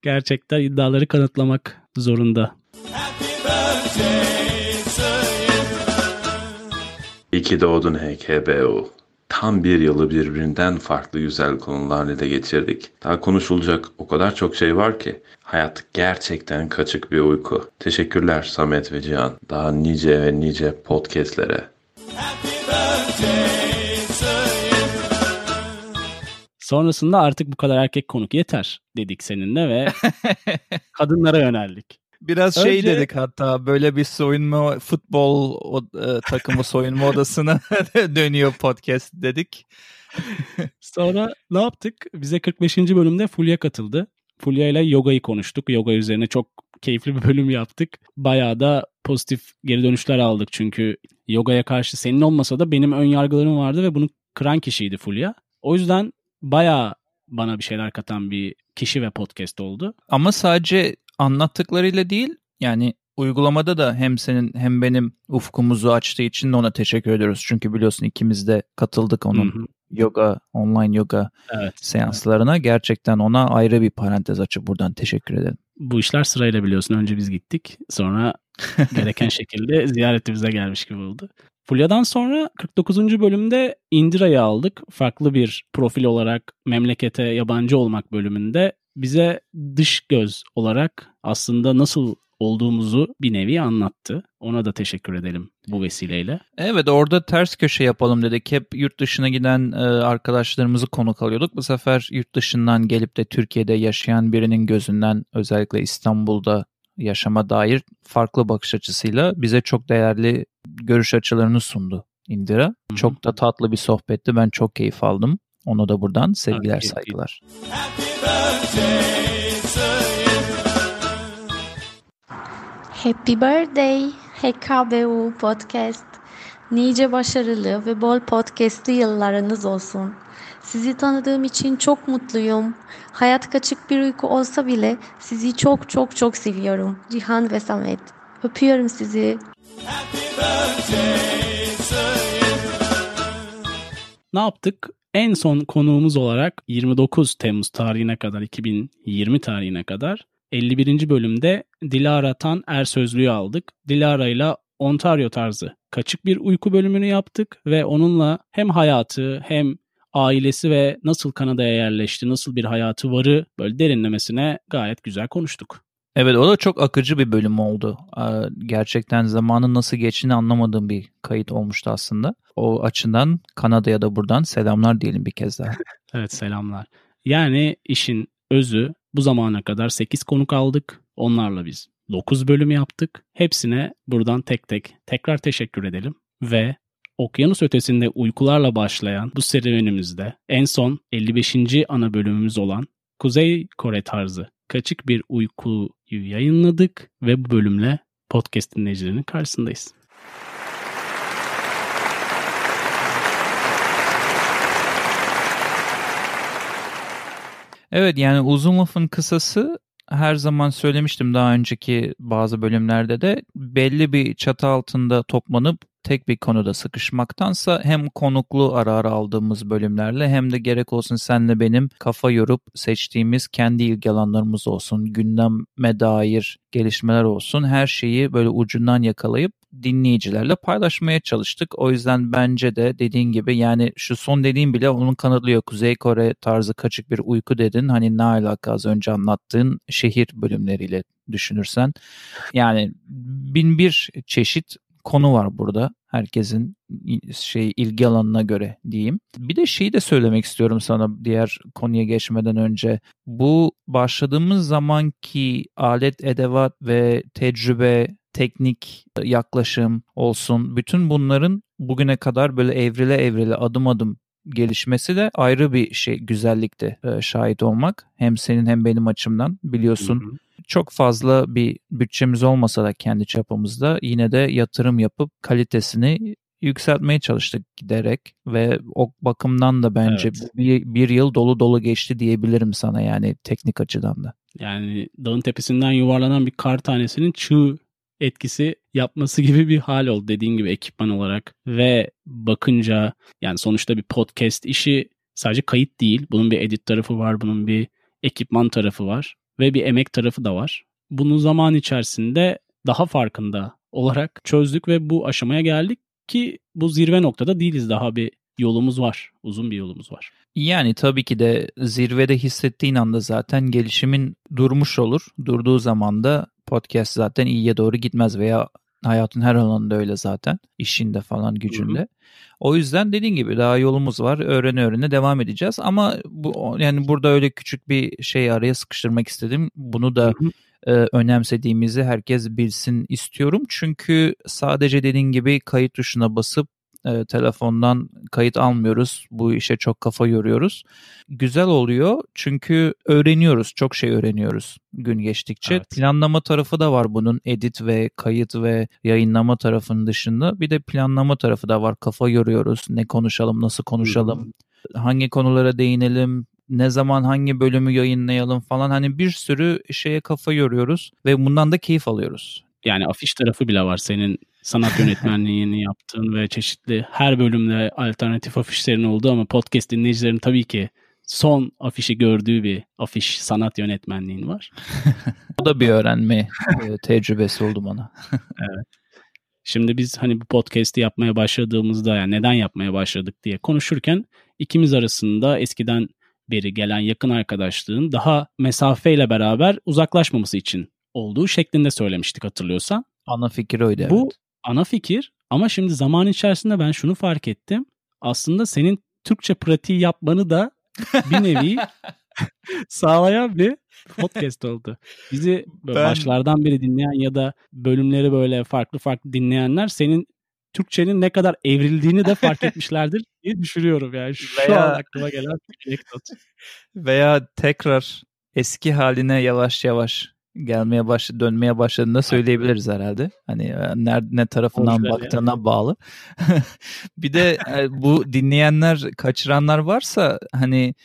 gerçekten 0.02 0.60
iddiaları 0.62 1.08
kanıtlamak 1.08 1.82
zorunda. 1.98 2.56
İyi 7.32 7.42
ki 7.42 7.60
doğdun 7.62 7.94
HKBO. 7.96 8.90
Tam 9.30 9.64
bir 9.64 9.80
yılı 9.80 10.10
birbirinden 10.10 10.78
farklı 10.78 11.20
güzel 11.20 11.60
konularla 11.60 12.12
ele 12.12 12.28
geçirdik. 12.28 12.90
Daha 13.04 13.20
konuşulacak 13.20 13.86
o 13.98 14.08
kadar 14.08 14.36
çok 14.36 14.56
şey 14.56 14.76
var 14.76 15.00
ki. 15.00 15.22
Hayat 15.44 15.84
gerçekten 15.94 16.70
kaçık 16.70 17.12
bir 17.12 17.20
uyku. 17.20 17.70
Teşekkürler 17.80 18.44
Samet 18.44 18.92
ve 18.92 19.02
Cihan. 19.02 19.34
Daha 19.50 19.72
nice 19.72 20.22
ve 20.22 20.40
nice 20.40 20.76
podcastlere. 20.84 21.64
Happy 22.16 22.48
birthday 22.48 24.08
to 24.20 24.26
you. 24.76 24.88
Sonrasında 26.60 27.20
artık 27.20 27.48
bu 27.48 27.56
kadar 27.56 27.78
erkek 27.78 28.08
konuk 28.08 28.34
yeter 28.34 28.82
dedik 28.98 29.24
seninle 29.24 29.70
ve 29.70 29.88
kadınlara 30.92 31.38
yöneldik. 31.38 32.00
Biraz 32.22 32.56
şey 32.56 32.78
Önce- 32.78 32.88
dedik 32.96 33.16
hatta 33.16 33.66
böyle 33.66 33.96
bir 33.96 34.04
soyunma 34.04 34.80
futbol 34.80 35.58
o- 35.62 36.00
e, 36.00 36.20
takımı 36.22 36.64
soyunma 36.64 37.08
odasına 37.10 37.60
dönüyor 37.96 38.54
podcast 38.54 39.12
dedik. 39.14 39.66
Sonra 40.82 41.34
ne 41.52 41.62
yaptık? 41.62 41.94
Bize 42.14 42.40
45. 42.40 42.78
bölümde 42.78 43.28
Fulya 43.28 43.58
katıldı. 43.58 44.08
Fulya 44.40 44.70
ile 44.70 44.80
yogayı 44.82 45.22
konuştuk. 45.22 45.70
Yoga 45.70 45.92
üzerine 45.94 46.28
çok 46.28 46.48
keyifli 46.82 47.16
bir 47.16 47.24
bölüm 47.24 47.50
yaptık. 47.50 47.90
Bayağı 48.18 48.60
da 48.60 48.86
pozitif 49.04 49.52
geri 49.66 49.84
dönüşler 49.84 50.18
aldık 50.20 50.50
çünkü 50.52 50.98
yogaya 51.28 51.64
karşı 51.64 51.98
senin 51.98 52.22
olmasa 52.22 52.60
da 52.60 52.72
benim 52.72 52.92
ön 52.92 53.04
yargılarım 53.06 53.58
vardı 53.58 53.84
ve 53.84 53.96
bunu 53.96 54.10
kıran 54.34 54.60
kişiydi 54.60 54.98
Fulya. 54.98 55.34
O 55.62 55.76
yüzden 55.76 56.14
bayağı 56.42 56.96
bana 57.28 57.58
bir 57.58 57.64
şeyler 57.64 57.92
katan 57.92 58.32
bir 58.32 58.56
kişi 58.78 59.02
ve 59.02 59.10
podcast 59.10 59.60
oldu. 59.62 59.94
Ama 60.10 60.32
sadece 60.32 60.96
anlattıklarıyla 61.20 62.10
değil 62.10 62.30
yani 62.60 62.94
uygulamada 63.18 63.78
da 63.78 63.94
hem 63.96 64.18
senin 64.18 64.52
hem 64.56 64.82
benim 64.82 65.12
ufkumuzu 65.28 65.90
açtığı 65.92 66.24
için 66.24 66.52
de 66.54 66.56
ona 66.56 66.72
teşekkür 66.72 67.12
ediyoruz. 67.12 67.44
Çünkü 67.48 67.74
biliyorsun 67.74 68.06
ikimiz 68.06 68.48
de 68.48 68.64
katıldık 68.76 69.26
onun 69.26 69.52
Hı 69.52 69.60
hı. 69.60 69.66
yoga, 69.92 70.40
online 70.54 70.98
yoga 70.98 71.30
Evet. 71.52 71.74
seanslarına. 71.76 72.58
Gerçekten 72.58 73.20
ona 73.20 73.48
ayrı 73.48 73.82
bir 73.82 73.90
parantez 73.90 74.40
açıp 74.40 74.68
buradan 74.68 74.94
teşekkür 74.94 75.34
edelim. 75.38 75.58
Bu 75.80 76.00
işler 76.00 76.24
sırayla 76.24 76.64
biliyorsun. 76.64 76.96
Önce 76.96 77.18
biz 77.18 77.30
gittik. 77.30 77.78
Sonra 77.90 78.34
gereken 78.96 79.30
şekilde 79.30 79.88
ziyareti 79.88 80.34
bize 80.34 80.50
gelmiş 80.50 80.86
gibi 80.86 81.00
oldu. 81.00 81.30
Fulya'dan 81.70 82.04
sonra 82.04 82.50
49. 82.58 83.20
bölümde 83.20 83.76
Indira'yı 83.92 84.42
aldık. 84.42 84.82
Farklı 84.90 85.34
bir 85.34 85.66
profil 85.74 86.04
olarak 86.04 86.54
memlekete 86.66 87.24
yabancı 87.24 87.78
olmak 87.78 88.12
bölümünde 88.12 88.74
bize 88.96 89.42
dış 89.76 90.02
göz 90.02 90.44
olarak 90.56 91.08
aslında 91.24 91.78
nasıl 91.78 92.16
olduğumuzu 92.40 93.08
bir 93.22 93.34
nevi 93.34 93.62
anlattı. 93.62 94.24
Ona 94.40 94.66
da 94.66 94.74
teşekkür 94.74 95.14
edelim 95.14 95.50
bu 95.68 95.82
vesileyle. 95.82 96.40
Evet 96.58 96.90
orada 96.90 97.26
ters 97.26 97.56
köşe 97.56 97.84
yapalım 97.84 98.22
dedik. 98.22 98.52
Hep 98.52 98.68
yurt 98.74 99.00
dışına 99.00 99.30
giden 99.30 99.72
e, 99.72 99.78
arkadaşlarımızı 99.86 100.88
konuk 100.88 101.22
alıyorduk. 101.22 101.56
Bu 101.56 101.64
sefer 101.64 102.08
yurt 102.12 102.36
dışından 102.36 102.88
gelip 102.88 103.18
de 103.18 103.26
Türkiye'de 103.26 103.74
yaşayan 103.74 104.34
birinin 104.34 104.66
gözünden 104.66 105.26
özellikle 105.34 105.82
İstanbul'da 105.82 106.66
yaşama 106.98 107.50
dair 107.50 107.84
farklı 108.04 108.50
bakış 108.50 108.76
açısıyla 108.76 109.34
bize 109.36 109.62
çok 109.62 109.90
değerli 109.90 110.46
görüş 110.66 111.14
açılarını 111.14 111.60
sundu 111.60 112.06
Indira. 112.28 112.76
Çok 112.96 113.24
da 113.24 113.36
tatlı 113.36 113.72
bir 113.72 113.78
sohbetti. 113.78 114.36
Ben 114.36 114.50
çok 114.50 114.76
keyif 114.76 115.04
aldım. 115.04 115.40
Ona 115.66 115.90
da 115.90 116.02
buradan 116.02 116.34
sevgiler, 116.34 116.82
saygılar. 116.82 117.42
Happy 117.72 118.02
you. 118.02 119.28
Happy 123.08 123.34
Birthday 123.34 124.12
HKBU 124.42 125.34
Podcast. 125.40 126.06
Nice 126.72 127.12
başarılı 127.12 127.86
ve 127.86 128.02
bol 128.02 128.20
podcastli 128.20 128.94
yıllarınız 128.94 129.66
olsun. 129.66 130.14
Sizi 130.68 130.98
tanıdığım 130.98 131.44
için 131.44 131.76
çok 131.76 132.08
mutluyum. 132.08 132.76
Hayat 133.12 133.50
kaçık 133.50 133.90
bir 133.90 134.00
uyku 134.00 134.28
olsa 134.28 134.68
bile 134.68 134.98
sizi 135.20 135.58
çok 135.58 135.90
çok 135.90 136.16
çok 136.16 136.38
seviyorum. 136.38 137.00
Cihan 137.12 137.52
ve 137.52 137.60
Samet. 137.60 138.00
Öpüyorum 138.44 138.90
sizi. 138.90 139.38
Ne 144.34 144.40
yaptık? 144.40 144.90
En 145.14 145.34
son 145.34 145.60
konuğumuz 145.60 146.18
olarak 146.18 146.64
29 146.68 147.36
Temmuz 147.36 147.70
tarihine 147.70 148.16
kadar 148.16 148.42
2020 148.42 149.42
tarihine 149.42 149.84
kadar 149.84 150.26
51. 150.52 151.10
bölümde 151.10 151.64
Dilara 151.82 152.34
Tan 152.34 152.64
Ersözlü'yü 152.68 153.30
aldık. 153.30 153.72
Dilara 153.88 154.28
ile 154.28 154.56
Ontario 154.80 155.30
tarzı 155.30 155.76
kaçık 155.92 156.26
bir 156.26 156.38
uyku 156.38 156.74
bölümünü 156.74 157.06
yaptık 157.06 157.62
ve 157.66 157.86
onunla 157.86 158.40
hem 158.52 158.70
hayatı 158.70 159.44
hem 159.48 159.76
ailesi 160.18 160.70
ve 160.70 160.98
nasıl 161.04 161.32
Kanada'ya 161.32 161.74
yerleşti, 161.74 162.30
nasıl 162.30 162.56
bir 162.56 162.64
hayatı 162.64 163.12
varı 163.12 163.46
böyle 163.60 163.80
derinlemesine 163.80 164.60
gayet 164.70 165.04
güzel 165.04 165.28
konuştuk. 165.28 165.88
Evet 166.16 166.36
o 166.36 166.48
da 166.48 166.58
çok 166.58 166.82
akıcı 166.82 167.18
bir 167.18 167.32
bölüm 167.32 167.60
oldu. 167.60 167.98
Gerçekten 168.58 169.24
zamanın 169.24 169.74
nasıl 169.74 169.98
geçtiğini 169.98 170.34
anlamadığım 170.34 170.90
bir 170.90 171.10
kayıt 171.22 171.52
olmuştu 171.52 171.90
aslında. 171.90 172.36
O 172.56 172.84
açıdan 172.84 173.40
Kanada'ya 173.56 174.02
da 174.02 174.16
buradan 174.16 174.44
selamlar 174.44 175.02
diyelim 175.02 175.26
bir 175.26 175.32
kez 175.32 175.60
daha. 175.60 175.72
Evet 176.14 176.34
selamlar. 176.34 176.86
Yani 177.26 177.76
işin 177.86 178.28
özü 178.52 178.94
bu 179.14 179.22
zamana 179.22 179.62
kadar 179.62 179.90
8 179.90 180.24
konuk 180.24 180.54
aldık. 180.54 181.02
Onlarla 181.16 181.66
biz 181.66 181.88
9 182.12 182.48
bölüm 182.48 182.72
yaptık. 182.72 183.26
Hepsine 183.34 183.94
buradan 184.08 184.42
tek 184.42 184.68
tek 184.68 184.96
tekrar 185.06 185.38
teşekkür 185.38 185.84
edelim. 185.84 186.16
Ve 186.42 186.76
okyanus 187.18 187.62
ötesinde 187.62 188.10
uykularla 188.10 188.76
başlayan 188.76 189.32
bu 189.36 189.42
serüvenimizde 189.42 190.34
en 190.50 190.66
son 190.66 191.00
55. 191.12 191.56
ana 191.88 192.14
bölümümüz 192.14 192.58
olan 192.58 192.88
Kuzey 193.20 193.68
Kore 193.78 194.02
tarzı 194.02 194.50
kaçık 194.68 195.08
bir 195.08 195.24
uykuyu 195.30 195.90
yayınladık 196.10 197.10
ve 197.22 197.46
bu 197.46 197.50
bölümle 197.50 198.00
podcast 198.30 198.76
dinleyicilerinin 198.76 199.24
karşısındayız. 199.24 199.94
Evet 207.92 208.18
yani 208.18 208.42
uzun 208.42 208.78
lafın 208.78 209.08
kısası 209.08 209.80
her 210.10 210.36
zaman 210.36 210.70
söylemiştim 210.70 211.34
daha 211.34 211.54
önceki 211.54 212.14
bazı 212.20 212.62
bölümlerde 212.62 213.22
de 213.22 213.42
belli 213.56 214.14
bir 214.14 214.36
çatı 214.36 214.68
altında 214.68 215.24
toplanıp 215.24 215.82
tek 216.08 216.28
bir 216.28 216.38
konuda 216.38 216.74
sıkışmaktansa 216.74 217.82
hem 217.84 218.10
konuklu 218.10 218.76
ara 218.76 218.94
ara 218.94 219.12
aldığımız 219.12 219.70
bölümlerle 219.70 220.30
hem 220.30 220.52
de 220.52 220.60
gerek 220.60 220.94
olsun 220.94 221.16
senle 221.16 221.60
benim 221.60 221.90
kafa 222.00 222.32
yorup 222.32 222.62
seçtiğimiz 222.76 223.48
kendi 223.48 223.84
ilgi 223.84 224.12
alanlarımız 224.12 224.68
olsun, 224.68 225.14
gündeme 225.14 226.00
dair 226.00 226.60
gelişmeler 226.72 227.24
olsun 227.24 227.64
her 227.64 227.88
şeyi 227.88 228.34
böyle 228.34 228.50
ucundan 228.50 229.02
yakalayıp 229.02 229.52
dinleyicilerle 229.84 230.56
paylaşmaya 230.56 231.20
çalıştık. 231.20 231.80
O 231.80 231.92
yüzden 231.92 232.32
bence 232.32 232.76
de 232.76 233.00
dediğin 233.00 233.32
gibi 233.32 233.58
yani 233.58 233.92
şu 233.96 234.16
son 234.16 234.44
dediğim 234.44 234.74
bile 234.74 234.90
onun 234.90 235.16
kanıtlıyor. 235.16 235.62
Kuzey 235.62 235.96
Kore 235.96 236.34
tarzı 236.42 236.74
kaçık 236.74 237.12
bir 237.12 237.20
uyku 237.24 237.58
dedin. 237.58 237.88
Hani 237.88 238.18
ne 238.18 238.24
alaka 238.24 238.72
az 238.72 238.86
önce 238.86 239.12
anlattığın 239.12 239.80
şehir 239.90 240.28
bölümleriyle 240.34 241.04
düşünürsen. 241.32 241.94
Yani 242.54 242.92
bin 243.54 243.78
bir 243.78 244.10
çeşit 244.26 244.76
konu 245.08 245.34
var 245.34 245.58
burada. 245.58 245.92
Herkesin 246.08 246.76
şey 247.34 247.74
ilgi 247.78 248.08
alanına 248.08 248.42
göre 248.42 248.78
diyeyim. 248.92 249.20
Bir 249.38 249.56
de 249.56 249.66
şeyi 249.66 249.94
de 249.94 250.00
söylemek 250.00 250.46
istiyorum 250.46 250.82
sana 250.82 251.26
diğer 251.26 251.58
konuya 251.76 252.04
geçmeden 252.04 252.58
önce. 252.58 253.00
Bu 253.26 253.72
başladığımız 253.88 254.68
zamanki 254.68 255.66
alet, 255.76 256.24
edevat 256.24 256.74
ve 256.82 257.24
tecrübe, 257.34 258.08
teknik 258.34 259.06
yaklaşım 259.24 260.04
olsun. 260.16 260.78
Bütün 260.78 261.10
bunların 261.10 261.64
bugüne 261.80 262.18
kadar 262.18 262.58
böyle 262.58 262.74
evrile 262.74 263.16
evrile 263.16 263.56
adım 263.56 263.88
adım 263.88 264.18
gelişmesi 264.50 265.16
de 265.16 265.32
ayrı 265.34 265.74
bir 265.74 265.94
şey 265.94 266.20
güzellikte 266.20 266.98
e, 267.04 267.22
şahit 267.22 267.64
olmak. 267.64 268.08
Hem 268.16 268.38
senin 268.38 268.66
hem 268.66 268.86
benim 268.86 269.08
açımdan 269.08 269.60
biliyorsun. 269.64 270.22
Hı 270.22 270.26
hı 270.26 270.38
çok 270.68 270.92
fazla 270.92 271.56
bir 271.56 271.80
bütçemiz 271.92 272.44
olmasa 272.44 272.84
da 272.84 272.94
kendi 272.94 273.26
çapımızda 273.26 274.00
yine 274.02 274.32
de 274.32 274.38
yatırım 274.38 275.00
yapıp 275.00 275.32
kalitesini 275.42 276.36
yükseltmeye 276.62 277.20
çalıştık 277.20 277.78
giderek 277.78 278.36
ve 278.48 278.80
o 278.96 279.12
bakımdan 279.22 279.84
da 279.84 279.96
bence 279.96 280.28
evet. 280.28 280.52
bir, 280.56 280.84
bir 280.86 281.10
yıl 281.10 281.34
dolu 281.34 281.60
dolu 281.60 281.82
geçti 281.82 282.20
diyebilirim 282.20 282.74
sana 282.74 283.02
yani 283.02 283.36
teknik 283.44 283.82
açıdan 283.82 284.24
da. 284.24 284.34
Yani 284.60 285.10
dağın 285.26 285.42
tepesinden 285.42 285.92
yuvarlanan 285.92 286.46
bir 286.46 286.52
kar 286.52 286.78
tanesinin 286.78 287.32
çığ 287.32 287.78
etkisi 288.20 288.76
yapması 288.94 289.42
gibi 289.42 289.68
bir 289.68 289.78
hal 289.78 290.08
oldu 290.08 290.28
dediğin 290.28 290.58
gibi 290.58 290.70
ekipman 290.70 291.10
olarak 291.10 291.56
ve 291.68 292.12
bakınca 292.26 293.14
yani 293.42 293.58
sonuçta 293.58 293.98
bir 293.98 294.04
podcast 294.04 294.66
işi 294.66 295.10
sadece 295.36 295.62
kayıt 295.62 296.02
değil. 296.02 296.28
Bunun 296.32 296.52
bir 296.52 296.62
edit 296.62 296.86
tarafı 296.86 297.20
var, 297.20 297.42
bunun 297.42 297.68
bir 297.68 297.88
ekipman 298.24 298.70
tarafı 298.70 299.08
var 299.08 299.36
ve 299.60 299.74
bir 299.74 299.86
emek 299.86 300.14
tarafı 300.14 300.44
da 300.44 300.56
var. 300.56 300.84
Bunu 301.10 301.38
zaman 301.38 301.76
içerisinde 301.76 302.60
daha 302.88 303.06
farkında 303.06 303.78
olarak 303.92 304.42
çözdük 304.44 304.88
ve 304.88 305.10
bu 305.10 305.28
aşamaya 305.28 305.62
geldik 305.62 306.00
ki 306.28 306.60
bu 306.76 306.90
zirve 306.90 307.22
noktada 307.22 307.60
değiliz 307.60 307.90
daha 307.90 308.16
bir 308.16 308.32
yolumuz 308.58 309.02
var. 309.02 309.32
Uzun 309.44 309.72
bir 309.72 309.78
yolumuz 309.78 310.12
var. 310.12 310.32
Yani 310.56 310.94
tabii 310.94 311.24
ki 311.24 311.40
de 311.40 311.72
zirvede 311.78 312.38
hissettiğin 312.38 312.96
anda 312.96 313.20
zaten 313.20 313.72
gelişimin 313.72 314.36
durmuş 314.56 315.00
olur. 315.00 315.28
Durduğu 315.46 315.80
zaman 315.80 316.24
da 316.24 316.48
podcast 316.68 317.14
zaten 317.14 317.46
iyiye 317.46 317.78
doğru 317.78 317.98
gitmez 317.98 318.38
veya 318.40 318.70
hayatın 319.04 319.42
her 319.42 319.56
alanında 319.56 319.96
öyle 319.96 320.18
zaten. 320.18 320.60
işinde 320.78 321.22
falan 321.22 321.56
gücünde. 321.56 322.00
Hı 322.00 322.04
hı. 322.04 322.08
O 322.60 322.76
yüzden 322.76 323.14
dediğin 323.14 323.36
gibi 323.36 323.58
daha 323.58 323.78
yolumuz 323.78 324.20
var. 324.20 324.40
Öğrene 324.40 324.86
öğrene 324.86 325.12
devam 325.12 325.42
edeceğiz. 325.42 325.80
Ama 325.80 326.16
bu 326.26 326.76
yani 326.80 327.08
burada 327.08 327.28
öyle 327.28 327.50
küçük 327.50 327.90
bir 327.90 328.24
şey 328.24 328.52
araya 328.52 328.74
sıkıştırmak 328.76 329.28
istedim. 329.28 329.72
Bunu 329.76 330.16
da 330.16 330.26
hı 330.26 330.46
hı 330.46 330.52
e, 330.88 330.92
önemsediğimizi 330.92 332.04
herkes 332.04 332.50
bilsin 332.50 333.06
istiyorum. 333.10 333.64
Çünkü 333.70 334.36
sadece 334.46 335.04
dediğin 335.04 335.32
gibi 335.32 335.60
kayıt 335.60 335.94
tuşuna 335.94 336.36
basıp 336.36 336.70
e, 337.08 337.26
telefondan 337.26 338.10
kayıt 338.32 338.58
almıyoruz. 338.58 339.28
Bu 339.32 339.54
işe 339.54 339.78
çok 339.78 340.02
kafa 340.02 340.28
yoruyoruz. 340.28 340.84
Güzel 341.30 341.68
oluyor 341.68 342.24
çünkü 342.36 342.94
öğreniyoruz. 343.06 343.74
Çok 343.76 343.96
şey 343.96 344.10
öğreniyoruz 344.12 344.78
gün 344.94 345.20
geçtikçe. 345.20 345.76
Evet. 345.76 345.90
Planlama 345.90 346.42
tarafı 346.42 346.80
da 346.80 346.92
var 346.92 347.14
bunun. 347.14 347.40
Edit 347.46 347.82
ve 347.82 348.10
kayıt 348.16 348.56
ve 348.56 348.88
yayınlama 349.04 349.58
tarafının 349.58 350.08
dışında. 350.08 350.60
Bir 350.60 350.70
de 350.70 350.80
planlama 350.80 351.36
tarafı 351.36 351.70
da 351.70 351.82
var. 351.82 351.96
Kafa 352.00 352.30
yoruyoruz. 352.30 352.86
Ne 352.90 353.06
konuşalım, 353.06 353.62
nasıl 353.62 353.84
konuşalım, 353.84 354.54
hangi 354.94 355.30
konulara 355.30 355.78
değinelim, 355.78 356.48
ne 356.70 356.90
zaman 356.90 357.24
hangi 357.24 357.60
bölümü 357.60 357.92
yayınlayalım 357.92 358.62
falan 358.62 358.90
hani 358.90 359.18
bir 359.18 359.32
sürü 359.32 359.80
şeye 359.92 360.22
kafa 360.22 360.54
yoruyoruz 360.54 361.12
ve 361.26 361.46
bundan 361.46 361.72
da 361.72 361.78
keyif 361.78 362.08
alıyoruz. 362.08 362.64
Yani 362.86 363.06
afiş 363.08 363.34
tarafı 363.34 363.68
bile 363.68 363.82
var 363.82 363.98
senin 363.98 364.38
sanat 364.68 365.00
yönetmenliğini 365.00 365.82
yaptığın 365.82 366.36
ve 366.36 366.48
çeşitli 366.48 367.06
her 367.12 367.40
bölümde 367.40 367.92
alternatif 367.98 368.58
afişlerin 368.58 369.04
olduğu 369.04 369.32
ama 369.32 369.46
podcast 369.46 369.92
dinleyicilerin 369.92 370.38
tabii 370.38 370.64
ki 370.64 370.90
son 371.24 371.72
afişi 371.80 372.18
gördüğü 372.18 372.64
bir 372.64 372.84
afiş 372.98 373.42
sanat 373.42 373.78
yönetmenliğin 373.78 374.48
var. 374.48 374.72
o 375.62 375.66
da 375.66 375.80
bir 375.80 375.90
öğrenme 375.90 376.48
e, 376.84 376.98
tecrübesi 377.04 377.64
oldu 377.64 377.86
bana. 377.86 378.12
evet. 378.60 378.88
Şimdi 379.64 379.98
biz 379.98 380.18
hani 380.18 380.42
bu 380.42 380.46
podcast'i 380.46 381.02
yapmaya 381.02 381.36
başladığımızda 381.36 382.16
yani 382.16 382.32
neden 382.32 382.54
yapmaya 382.54 382.94
başladık 382.94 383.36
diye 383.44 383.58
konuşurken 383.58 384.26
ikimiz 384.60 384.94
arasında 384.94 385.60
eskiden 385.60 386.08
beri 386.50 386.74
gelen 386.74 387.00
yakın 387.00 387.30
arkadaşlığın 387.30 388.12
daha 388.12 388.48
mesafeyle 388.60 389.30
beraber 389.30 389.80
uzaklaşmaması 389.86 390.58
için 390.58 390.94
olduğu 391.14 391.48
şeklinde 391.48 391.92
söylemiştik 391.92 392.44
hatırlıyorsan. 392.44 393.06
Ana 393.26 393.50
fikir 393.50 393.80
oydu 393.80 394.08
Bu 394.10 394.30
ana 394.68 394.84
fikir 394.84 395.32
ama 395.50 395.70
şimdi 395.70 395.94
zaman 395.94 396.28
içerisinde 396.28 396.80
ben 396.80 396.92
şunu 396.92 397.16
fark 397.16 397.48
ettim. 397.48 397.86
Aslında 398.22 398.66
senin 398.66 399.04
Türkçe 399.24 399.54
pratiği 399.54 400.00
yapmanı 400.00 400.50
da 400.50 400.72
bir 401.16 401.44
nevi 401.44 401.76
sağlayan 402.90 403.58
bir 403.58 403.78
podcast 404.18 404.66
oldu. 404.66 404.98
Bizi 405.32 405.66
ben... 405.84 405.96
başlardan 405.96 406.66
beri 406.66 406.82
dinleyen 406.82 407.22
ya 407.22 407.36
da 407.36 407.54
bölümleri 407.74 408.32
böyle 408.32 408.64
farklı 408.64 409.00
farklı 409.00 409.34
dinleyenler 409.34 409.88
senin 409.88 410.28
Türkçenin 410.74 411.22
ne 411.22 411.30
kadar 411.30 411.56
evrildiğini 411.64 412.26
de 412.26 412.36
fark 412.36 412.64
etmişlerdir 412.64 413.24
diye 413.44 413.58
düşünüyorum 413.58 414.14
yani. 414.14 414.36
Şu 414.36 414.62
veya, 414.62 414.86
an 414.86 415.00
aklıma 415.00 415.30
gelen 415.30 415.58
bir 415.70 415.88
anekdot. 415.88 416.22
Veya 416.96 417.48
tekrar 417.56 418.22
eski 418.56 418.94
haline 418.94 419.42
yavaş 419.42 419.86
yavaş 419.86 420.37
gelmeye 420.64 421.08
baş 421.08 421.32
dönmeye 421.40 421.78
başladığında 421.78 422.22
söyleyebiliriz 422.22 422.88
herhalde. 422.88 423.30
Hani 423.48 423.64
e, 423.64 423.92
nerede 423.96 424.28
ne 424.32 424.46
tarafından 424.46 425.04
Hoş 425.04 425.10
baktığına 425.10 425.52
yani. 425.52 425.64
bağlı. 425.64 425.96
bir 427.18 427.34
de 427.34 427.58
e, 427.78 428.02
bu 428.02 428.34
dinleyenler 428.34 429.12
kaçıranlar 429.18 429.80
varsa 429.80 430.40
hani 430.52 430.96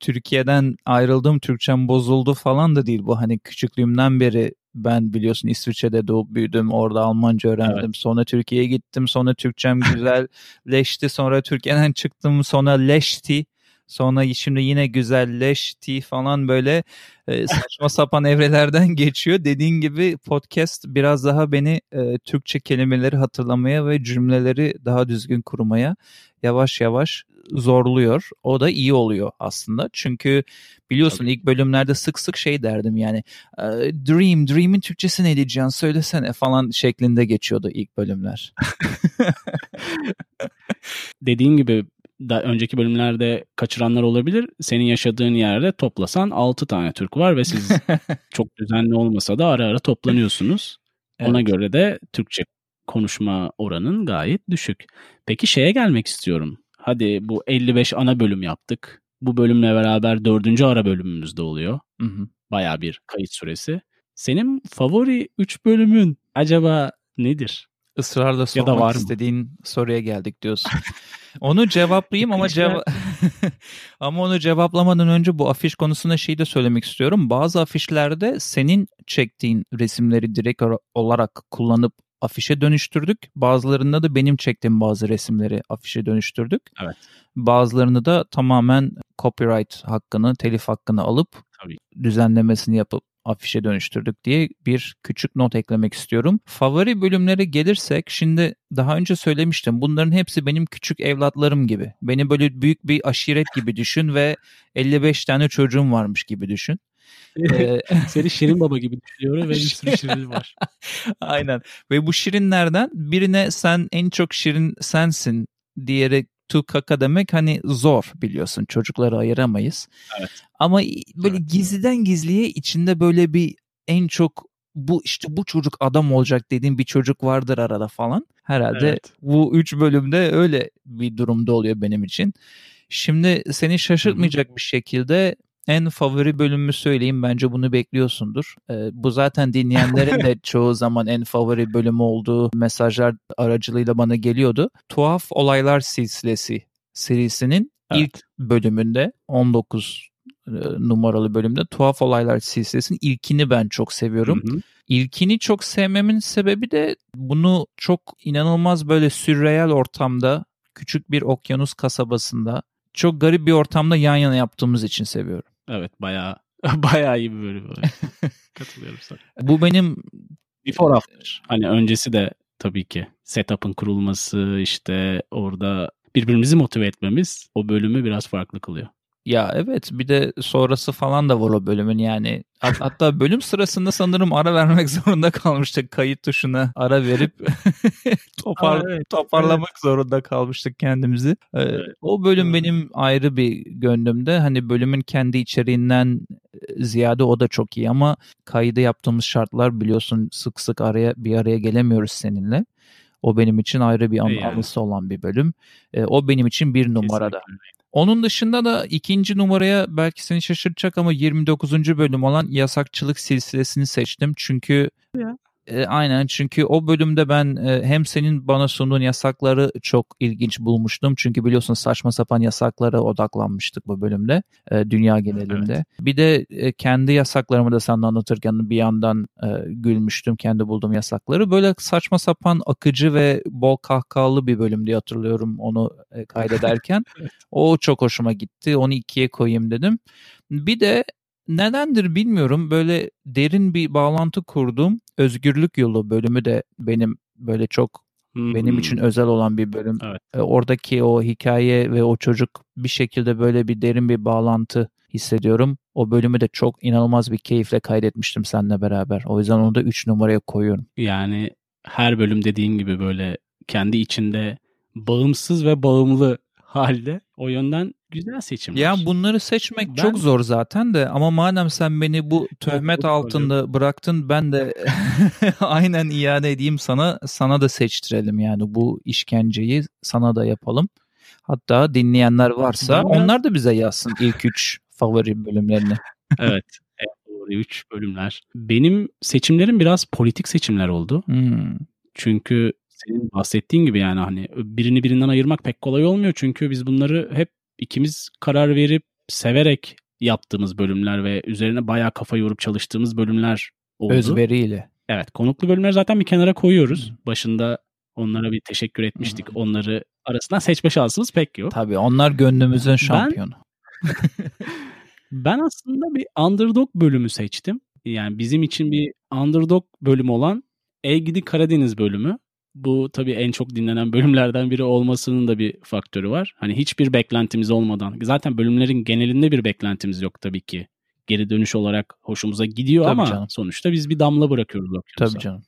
Türkiye'den 0.00 0.76
ayrıldım, 0.86 1.38
Türkçem 1.38 1.88
bozuldu 1.88 2.34
falan 2.34 2.76
da 2.76 2.86
değil 2.86 3.00
bu. 3.04 3.20
Hani 3.20 3.38
küçüklüğümden 3.38 4.20
beri 4.20 4.54
ben 4.74 5.12
biliyorsun 5.12 5.48
İsviçre'de 5.48 6.08
doğup 6.08 6.30
büyüdüm. 6.30 6.72
Orada 6.72 7.00
Almanca 7.00 7.50
öğrendim. 7.50 7.84
Evet. 7.84 7.96
Sonra 7.96 8.24
Türkiye'ye 8.24 8.68
gittim. 8.68 9.08
Sonra 9.08 9.34
Türkçem 9.34 9.80
güzelleşti. 9.80 11.08
sonra 11.08 11.42
Türkiye'den 11.42 11.92
çıktım. 11.92 12.44
Sonra 12.44 12.70
leşti. 12.70 13.46
Sonra 13.86 14.34
şimdi 14.34 14.62
yine 14.62 14.86
güzelleşti 14.86 16.00
falan 16.00 16.48
böyle 16.48 16.84
e, 17.28 17.46
saçma 17.46 17.88
sapan 17.88 18.24
evrelerden 18.24 18.88
geçiyor. 18.96 19.44
Dediğin 19.44 19.80
gibi 19.80 20.16
podcast 20.16 20.84
biraz 20.88 21.24
daha 21.24 21.52
beni 21.52 21.80
e, 21.92 22.18
Türkçe 22.18 22.60
kelimeleri 22.60 23.16
hatırlamaya 23.16 23.86
ve 23.86 24.04
cümleleri 24.04 24.74
daha 24.84 25.08
düzgün 25.08 25.42
kurmaya 25.42 25.96
yavaş 26.42 26.80
yavaş 26.80 27.24
zorluyor. 27.50 28.28
O 28.42 28.60
da 28.60 28.70
iyi 28.70 28.92
oluyor 28.92 29.30
aslında. 29.38 29.90
Çünkü 29.92 30.42
biliyorsun 30.90 31.18
Tabii. 31.18 31.32
ilk 31.32 31.44
bölümlerde 31.44 31.94
sık 31.94 32.18
sık 32.18 32.36
şey 32.36 32.62
derdim 32.62 32.96
yani 32.96 33.24
Dream, 34.06 34.48
Dream'in 34.48 34.80
Türkçesi 34.80 35.24
ne 35.24 35.36
diyeceksin 35.36 35.68
söylesene 35.68 36.32
falan 36.32 36.70
şeklinde 36.70 37.24
geçiyordu 37.24 37.70
ilk 37.70 37.96
bölümler. 37.96 38.54
Dediğin 41.22 41.56
gibi 41.56 41.84
da 42.28 42.42
önceki 42.42 42.76
bölümlerde 42.76 43.44
kaçıranlar 43.56 44.02
olabilir. 44.02 44.48
Senin 44.60 44.84
yaşadığın 44.84 45.34
yerde 45.34 45.72
toplasan 45.72 46.30
6 46.30 46.66
tane 46.66 46.92
Türk 46.92 47.16
var 47.16 47.36
ve 47.36 47.44
siz 47.44 47.68
çok 48.30 48.56
düzenli 48.56 48.94
olmasa 48.94 49.38
da 49.38 49.46
ara 49.46 49.66
ara 49.66 49.78
toplanıyorsunuz. 49.78 50.76
Evet. 51.18 51.30
Ona 51.30 51.40
göre 51.40 51.72
de 51.72 51.98
Türkçe 52.12 52.44
konuşma 52.86 53.52
oranın 53.58 54.06
gayet 54.06 54.50
düşük. 54.50 54.84
Peki 55.26 55.46
şeye 55.46 55.70
gelmek 55.70 56.06
istiyorum. 56.06 56.58
Hadi 56.78 57.18
bu 57.22 57.42
55 57.46 57.94
ana 57.94 58.20
bölüm 58.20 58.42
yaptık. 58.42 59.02
Bu 59.20 59.36
bölümle 59.36 59.74
beraber 59.74 60.24
dördüncü 60.24 60.64
ara 60.64 60.84
bölümümüz 60.84 61.36
de 61.36 61.42
oluyor. 61.42 61.80
Hı 62.00 62.06
hı. 62.06 62.28
Bayağı 62.50 62.80
bir 62.80 63.00
kayıt 63.06 63.32
süresi. 63.32 63.80
Senin 64.14 64.62
favori 64.70 65.28
3 65.38 65.64
bölümün 65.64 66.18
acaba 66.34 66.92
nedir? 67.18 67.68
Israrla 67.98 68.46
sormak 68.46 68.68
ya 68.68 68.74
da 68.74 68.80
var 68.80 68.94
istediğin 68.94 69.50
soruya 69.64 70.00
geldik 70.00 70.42
diyorsun. 70.42 70.70
onu 71.40 71.68
cevaplayayım 71.68 72.32
ama 72.32 72.48
ceva 72.48 72.84
ama 74.00 74.22
onu 74.22 74.38
cevaplamadan 74.38 75.08
önce 75.08 75.38
bu 75.38 75.50
afiş 75.50 75.74
konusunda 75.74 76.16
şeyi 76.16 76.38
de 76.38 76.44
söylemek 76.44 76.84
istiyorum. 76.84 77.30
Bazı 77.30 77.60
afişlerde 77.60 78.40
senin 78.40 78.86
çektiğin 79.06 79.64
resimleri 79.78 80.34
direkt 80.34 80.62
olarak 80.94 81.30
kullanıp 81.50 81.92
afişe 82.20 82.60
dönüştürdük. 82.60 83.18
Bazılarında 83.36 84.02
da 84.02 84.14
benim 84.14 84.36
çektiğim 84.36 84.80
bazı 84.80 85.08
resimleri 85.08 85.62
afişe 85.68 86.06
dönüştürdük. 86.06 86.62
Evet. 86.82 86.96
Bazılarını 87.36 88.04
da 88.04 88.24
tamamen 88.30 88.90
copyright 89.18 89.84
hakkını, 89.84 90.34
telif 90.36 90.68
hakkını 90.68 91.02
alıp 91.02 91.28
Tabii. 91.62 91.76
düzenlemesini 92.02 92.76
yapıp 92.76 93.04
afişe 93.24 93.64
dönüştürdük 93.64 94.24
diye 94.24 94.48
bir 94.66 94.96
küçük 95.02 95.36
not 95.36 95.54
eklemek 95.54 95.94
istiyorum. 95.94 96.40
Favori 96.44 97.00
bölümlere 97.00 97.44
gelirsek 97.44 98.10
şimdi 98.10 98.54
daha 98.76 98.96
önce 98.96 99.16
söylemiştim 99.16 99.80
bunların 99.80 100.12
hepsi 100.12 100.46
benim 100.46 100.66
küçük 100.66 101.00
evlatlarım 101.00 101.66
gibi. 101.66 101.92
Beni 102.02 102.30
böyle 102.30 102.62
büyük 102.62 102.88
bir 102.88 103.08
aşiret 103.08 103.46
gibi 103.54 103.76
düşün 103.76 104.14
ve 104.14 104.36
55 104.74 105.24
tane 105.24 105.48
çocuğum 105.48 105.92
varmış 105.92 106.24
gibi 106.24 106.48
düşün. 106.48 106.78
Ee, 107.52 107.78
Seni 108.08 108.30
Şirin 108.30 108.60
Baba 108.60 108.78
gibi 108.78 109.00
düşünüyorum 109.02 109.48
ve 109.48 109.50
bir 109.50 109.54
sürü 109.54 109.96
Şirin 109.96 110.30
var. 110.30 110.54
Aynen. 111.20 111.60
Ve 111.90 112.06
bu 112.06 112.12
şirinlerden 112.12 112.90
birine 112.94 113.50
sen 113.50 113.88
en 113.92 114.10
çok 114.10 114.34
şirin 114.34 114.74
sensin 114.80 115.46
diyerek 115.86 116.28
tu 116.48 116.62
kaka 116.66 117.00
demek 117.00 117.32
hani 117.32 117.60
zor 117.64 118.12
biliyorsun. 118.14 118.64
Çocukları 118.64 119.18
ayıramayız. 119.18 119.88
Evet. 120.18 120.30
Ama 120.58 120.80
böyle 121.14 121.36
Evet. 121.36 121.50
gizliden 121.50 122.04
gizliye 122.04 122.48
içinde 122.48 123.00
böyle 123.00 123.32
bir 123.32 123.54
en 123.88 124.06
çok 124.08 124.44
bu 124.74 125.00
işte 125.04 125.26
bu 125.30 125.44
çocuk 125.44 125.76
adam 125.80 126.12
olacak 126.12 126.50
dediğin 126.50 126.78
bir 126.78 126.84
çocuk 126.84 127.24
vardır 127.24 127.58
arada 127.58 127.88
falan. 127.88 128.26
Herhalde 128.42 128.88
Evet. 128.88 129.12
bu 129.22 129.56
üç 129.56 129.74
bölümde 129.76 130.32
öyle 130.32 130.70
bir 130.86 131.16
durumda 131.16 131.52
oluyor 131.52 131.80
benim 131.80 132.04
için. 132.04 132.34
Şimdi 132.88 133.42
seni 133.52 133.78
şaşırtmayacak 133.78 134.56
bir 134.56 134.60
şekilde 134.60 135.36
en 135.68 135.88
favori 135.88 136.38
bölümümü 136.38 136.72
söyleyeyim. 136.72 137.22
Bence 137.22 137.52
bunu 137.52 137.72
bekliyorsundur. 137.72 138.54
Ee, 138.70 138.90
bu 138.92 139.10
zaten 139.10 139.52
dinleyenlerin 139.52 140.20
de 140.20 140.38
çoğu 140.42 140.74
zaman 140.74 141.06
en 141.06 141.24
favori 141.24 141.74
bölümü 141.74 142.02
olduğu 142.02 142.50
mesajlar 142.54 143.14
aracılığıyla 143.36 143.98
bana 143.98 144.16
geliyordu. 144.16 144.70
Tuhaf 144.88 145.26
Olaylar 145.30 145.80
Silsilesi 145.80 146.62
serisinin 146.92 147.72
Evet. 147.90 148.02
ilk 148.02 148.20
bölümünde 148.38 149.12
19 149.28 150.08
e, 150.46 150.50
numaralı 150.78 151.34
bölümde 151.34 151.60
Tuhaf 151.70 152.02
Olaylar 152.02 152.40
Silsilesi'nin 152.40 152.98
ilkini 153.02 153.50
ben 153.50 153.68
çok 153.68 153.92
seviyorum. 153.92 154.42
Hı 154.46 154.56
hı. 154.56 154.60
İlkini 154.88 155.38
çok 155.38 155.64
sevmemin 155.64 156.18
sebebi 156.18 156.70
de 156.70 156.96
bunu 157.14 157.66
çok 157.76 158.00
inanılmaz 158.24 158.88
böyle 158.88 159.10
sürreel 159.10 159.70
ortamda 159.70 160.44
küçük 160.74 161.10
bir 161.10 161.22
okyanus 161.22 161.74
kasabasında 161.74 162.62
çok 162.94 163.20
garip 163.20 163.46
bir 163.46 163.52
ortamda 163.52 163.96
yan 163.96 164.16
yana 164.16 164.34
yaptığımız 164.34 164.84
için 164.84 165.04
seviyorum. 165.04 165.53
Evet 165.68 166.00
bayağı 166.00 166.36
bayağı 166.74 167.18
iyi 167.18 167.32
bir 167.32 167.42
bölüm. 167.42 167.70
Katılıyorum 168.54 168.98
sana. 169.00 169.18
Bu 169.40 169.62
benim 169.62 169.96
Before 170.66 170.94
after. 170.94 171.42
Hani 171.48 171.68
öncesi 171.68 172.12
de 172.12 172.30
tabii 172.58 172.84
ki 172.84 173.06
setup'ın 173.24 173.72
kurulması 173.72 174.58
işte 174.62 175.22
orada 175.30 175.90
birbirimizi 176.14 176.56
motive 176.56 176.86
etmemiz 176.86 177.48
o 177.54 177.68
bölümü 177.68 178.04
biraz 178.04 178.28
farklı 178.28 178.60
kılıyor. 178.60 178.88
Ya 179.26 179.52
evet 179.54 179.90
bir 179.92 180.08
de 180.08 180.32
sonrası 180.40 180.92
falan 180.92 181.28
da 181.28 181.40
var 181.40 181.50
o 181.50 181.66
bölümün 181.66 181.98
yani. 181.98 182.44
Hat- 182.58 182.80
Hatta 182.80 183.20
bölüm 183.20 183.42
sırasında 183.42 183.92
sanırım 183.92 184.32
ara 184.32 184.54
vermek 184.54 184.90
zorunda 184.90 185.30
kalmıştık. 185.30 185.90
Kayıt 185.90 186.22
tuşuna 186.22 186.72
ara 186.76 187.02
verip 187.02 187.32
topar, 188.42 188.76
Aa, 188.76 188.82
evet, 188.88 189.10
toparlamak 189.10 189.78
zorunda 189.82 190.20
kalmıştık 190.20 190.78
kendimizi. 190.78 191.28
Ee, 191.30 191.60
Evet. 191.62 191.96
O 192.02 192.24
bölüm 192.24 192.46
Evet. 192.54 192.54
benim 192.64 192.90
ayrı 192.94 193.36
bir 193.36 193.62
gönlümde. 193.66 194.38
Hani 194.38 194.68
bölümün 194.68 195.00
kendi 195.00 195.38
içeriğinden 195.38 196.20
ziyade 196.78 197.24
o 197.24 197.40
da 197.40 197.48
çok 197.48 197.76
iyi 197.76 197.90
ama 197.90 198.16
kaydı 198.44 198.80
yaptığımız 198.80 199.24
şartlar 199.24 199.80
biliyorsun 199.80 200.28
sık 200.32 200.60
sık 200.60 200.80
araya 200.80 201.14
bir 201.16 201.36
araya 201.36 201.58
gelemiyoruz 201.58 202.12
seninle. 202.12 202.64
O 203.22 203.36
benim 203.36 203.58
için 203.58 203.80
ayrı 203.80 204.10
bir 204.10 204.18
an- 204.18 204.30
E 204.30 204.34
yani. 204.34 204.46
anısı 204.46 204.80
olan 204.80 205.10
bir 205.10 205.22
bölüm. 205.22 205.54
Ee, 205.94 206.04
o 206.04 206.28
benim 206.28 206.46
için 206.46 206.74
bir 206.74 206.94
numarada. 206.94 207.40
Kesinlikle. 207.40 207.83
Onun 207.94 208.22
dışında 208.22 208.64
da 208.64 208.86
ikinci 208.86 209.38
numaraya 209.38 209.86
belki 209.88 210.24
seni 210.24 210.42
şaşırtacak 210.42 210.98
ama 210.98 211.12
29. 211.12 211.98
bölüm 211.98 212.24
olan 212.24 212.46
yasakçılık 212.50 213.20
silsilesini 213.20 213.86
seçtim. 213.86 214.32
Çünkü. 214.36 214.90
E, 215.66 215.86
aynen 215.86 216.26
çünkü 216.26 216.64
o 216.64 216.86
bölümde 216.86 217.28
ben 217.28 217.56
e, 217.56 217.82
hem 217.84 218.06
senin 218.06 218.48
bana 218.48 218.68
sunduğun 218.68 219.00
yasakları 219.00 219.72
çok 219.82 220.06
ilginç 220.20 220.60
bulmuştum. 220.60 221.14
Çünkü 221.16 221.44
biliyorsun 221.44 221.74
saçma 221.74 222.12
sapan 222.12 222.40
yasaklara 222.40 223.00
odaklanmıştık 223.00 223.86
bu 223.86 224.00
bölümde 224.00 224.42
e, 224.70 224.90
dünya 224.90 225.20
genelinde. 225.20 225.84
Bir 226.00 226.16
de 226.16 226.46
e, 226.50 226.72
kendi 226.72 227.12
yasaklarımı 227.12 227.72
da 227.72 227.80
sana 227.80 228.06
anlatırken 228.06 228.70
bir 228.70 228.76
yandan 228.76 229.26
e, 229.42 229.48
gülmüştüm 229.66 230.36
kendi 230.36 230.66
bulduğum 230.68 230.92
yasakları. 230.92 231.50
Böyle 231.50 231.74
saçma 231.78 232.18
sapan 232.18 232.60
akıcı 232.66 233.14
ve 233.14 233.42
bol 233.46 233.76
kahkahalı 233.76 234.46
bir 234.46 234.58
bölüm 234.58 234.86
diye 234.86 234.96
hatırlıyorum 234.96 235.58
onu 235.58 235.90
e, 236.12 236.24
kaydederken. 236.24 237.04
O 237.50 237.76
çok 237.76 238.02
hoşuma 238.02 238.32
gitti. 238.32 238.76
Onu 238.76 238.92
ikiye 238.92 239.28
koyayım 239.28 239.70
dedim. 239.70 239.98
Bir 240.50 240.80
de 240.80 241.04
nedendir 241.48 242.14
bilmiyorum 242.14 242.70
böyle 242.70 243.10
derin 243.26 243.74
bir 243.74 243.94
bağlantı 243.94 244.42
kurduğum 244.42 245.00
Özgürlük 245.18 245.78
Yolu 245.78 246.10
bölümü 246.10 246.44
de 246.44 246.62
benim 246.78 247.16
böyle 247.36 247.66
çok 247.66 248.04
benim 248.36 248.72
Hmm. 248.72 248.78
için 248.78 248.96
özel 248.96 249.24
olan 249.26 249.58
bir 249.58 249.72
bölüm. 249.72 249.98
Evet. 250.02 250.20
E, 250.34 250.40
Oradaki 250.40 251.02
o 251.02 251.22
hikaye 251.22 251.92
ve 251.92 252.04
o 252.04 252.16
çocuk 252.16 252.50
bir 252.76 252.88
şekilde 252.88 253.38
böyle 253.38 253.68
bir 253.68 253.82
derin 253.82 254.08
bir 254.08 254.24
bağlantı 254.24 254.88
hissediyorum. 255.14 255.78
O 255.94 256.10
bölümü 256.10 256.40
de 256.40 256.48
çok 256.52 256.84
inanılmaz 256.84 257.32
bir 257.32 257.38
keyifle 257.38 257.80
kaydetmiştim 257.80 258.44
seninle 258.44 258.80
beraber. 258.80 259.22
O 259.26 259.38
yüzden 259.38 259.54
onu 259.58 259.74
da 259.74 259.82
3 259.82 260.06
numaraya 260.06 260.38
koyuyorum. 260.40 260.86
Yani 260.96 261.50
her 261.86 262.18
bölüm 262.18 262.44
dediğin 262.44 262.78
gibi 262.78 262.98
böyle 263.00 263.38
kendi 263.66 263.96
içinde 263.96 264.58
bağımsız 264.94 265.64
ve 265.66 265.82
bağımlı 265.82 266.38
halde 266.74 267.20
o 267.36 267.48
yönden 267.48 267.94
güzel 268.10 268.40
seçimler. 268.40 268.80
Ya 268.80 268.96
bunları 269.06 269.40
seçmek 269.40 269.88
Ben- 269.88 269.94
çok 269.94 270.18
zor 270.18 270.40
zaten 270.40 270.94
de 270.94 271.08
ama 271.08 271.30
madem 271.30 271.70
sen 271.70 272.00
beni 272.00 272.30
bu 272.30 272.48
töhmet 272.60 273.04
altında 273.04 273.74
bıraktın 273.74 274.28
ben 274.28 274.52
de 274.52 274.74
aynen 275.60 276.10
iade 276.10 276.52
edeyim 276.52 276.78
sana 276.78 277.18
sana 277.26 277.60
da 277.60 277.68
seçtirelim 277.68 278.38
yani 278.38 278.62
bu 278.74 279.00
işkenceyi 279.04 279.84
sana 280.02 280.36
da 280.36 280.46
yapalım. 280.46 280.88
Hatta 281.42 281.94
dinleyenler 281.94 282.50
varsa 282.50 283.02
Ben 283.04 283.08
onlar 283.08 283.44
da 283.44 283.54
bize 283.54 283.74
yazsın 283.74 284.12
ilk 284.20 284.44
üç 284.44 284.78
favori 284.90 285.44
bölümlerini. 285.44 285.94
evet. 286.38 286.64
Doğru 287.28 287.54
3 287.54 287.84
bölümler. 287.92 288.42
Benim 288.54 289.08
seçimlerim 289.20 289.80
biraz 289.80 290.04
politik 290.04 290.48
seçimler 290.48 290.88
oldu. 290.88 291.22
Hmm. 291.26 291.76
Çünkü 292.14 292.72
senin 292.94 293.30
bahsettiğin 293.32 293.86
gibi 293.86 293.98
yani 293.98 294.20
hani 294.20 294.48
birini 294.54 295.02
birinden 295.02 295.28
ayırmak 295.28 295.64
pek 295.64 295.80
kolay 295.80 296.04
olmuyor. 296.04 296.32
Çünkü 296.36 296.70
biz 296.70 296.86
bunları 296.86 297.30
hep 297.32 297.48
ikimiz 297.78 298.28
karar 298.40 298.74
verip 298.74 299.02
severek 299.28 299.96
yaptığımız 300.20 300.78
bölümler 300.78 301.24
ve 301.24 301.42
üzerine 301.46 301.86
bayağı 301.86 302.10
kafa 302.10 302.36
yorup 302.36 302.58
çalıştığımız 302.58 303.16
bölümler 303.16 303.70
oldu. 303.98 304.14
Özveriyle. 304.14 304.90
Evet 305.08 305.30
konuklu 305.30 305.68
bölümleri 305.68 305.92
zaten 305.92 306.20
bir 306.20 306.24
kenara 306.24 306.54
koyuyoruz. 306.54 307.12
Başında 307.26 307.78
onlara 308.16 308.52
bir 308.52 308.60
teşekkür 308.64 309.02
etmiştik. 309.02 309.46
Onları 309.54 310.04
arasından 310.24 310.58
seçme 310.58 310.90
şansımız 310.90 311.32
pek 311.32 311.58
yok. 311.58 311.70
Tabii 311.70 311.98
onlar 311.98 312.30
gönlümüzün 312.30 312.96
şampiyonu. 312.96 313.52
Ben 315.32 315.58
aslında 315.58 316.14
bir 316.14 316.26
underdog 316.38 316.88
bölümü 316.94 317.28
seçtim. 317.28 317.80
Yani 318.04 318.38
bizim 318.38 318.62
için 318.62 318.90
bir 318.92 319.12
underdog 319.32 319.84
bölümü 320.02 320.30
olan 320.30 320.62
Egidi 321.04 321.42
Karadeniz 321.42 321.98
bölümü. 321.98 322.38
Bu 322.74 323.08
tabii 323.12 323.32
en 323.32 323.50
çok 323.50 323.70
dinlenen 323.74 324.12
bölümlerden 324.12 324.70
biri 324.70 324.82
olmasının 324.82 325.48
da 325.48 325.58
bir 325.58 325.74
faktörü 325.82 326.30
var. 326.30 326.54
Hani 326.56 326.76
hiçbir 326.76 327.12
beklentimiz 327.12 327.70
olmadan. 327.70 328.18
Zaten 328.22 328.58
bölümlerin 328.58 329.04
genelinde 329.04 329.52
bir 329.52 329.64
beklentimiz 329.64 330.22
yok 330.22 330.40
tabii 330.40 330.60
ki. 330.60 330.88
Geri 331.26 331.50
dönüş 331.50 331.74
olarak 331.74 332.14
hoşumuza 332.22 332.64
gidiyor 332.64 333.04
Tabii 333.04 333.12
ama 333.12 333.26
canım. 333.26 333.46
sonuçta 333.48 333.92
biz 333.92 334.10
bir 334.10 334.18
damla 334.18 334.50
bırakıyoruz 334.50 334.90
okyanusa. 334.90 335.34
Tabii 335.34 335.42
canım. 335.42 335.62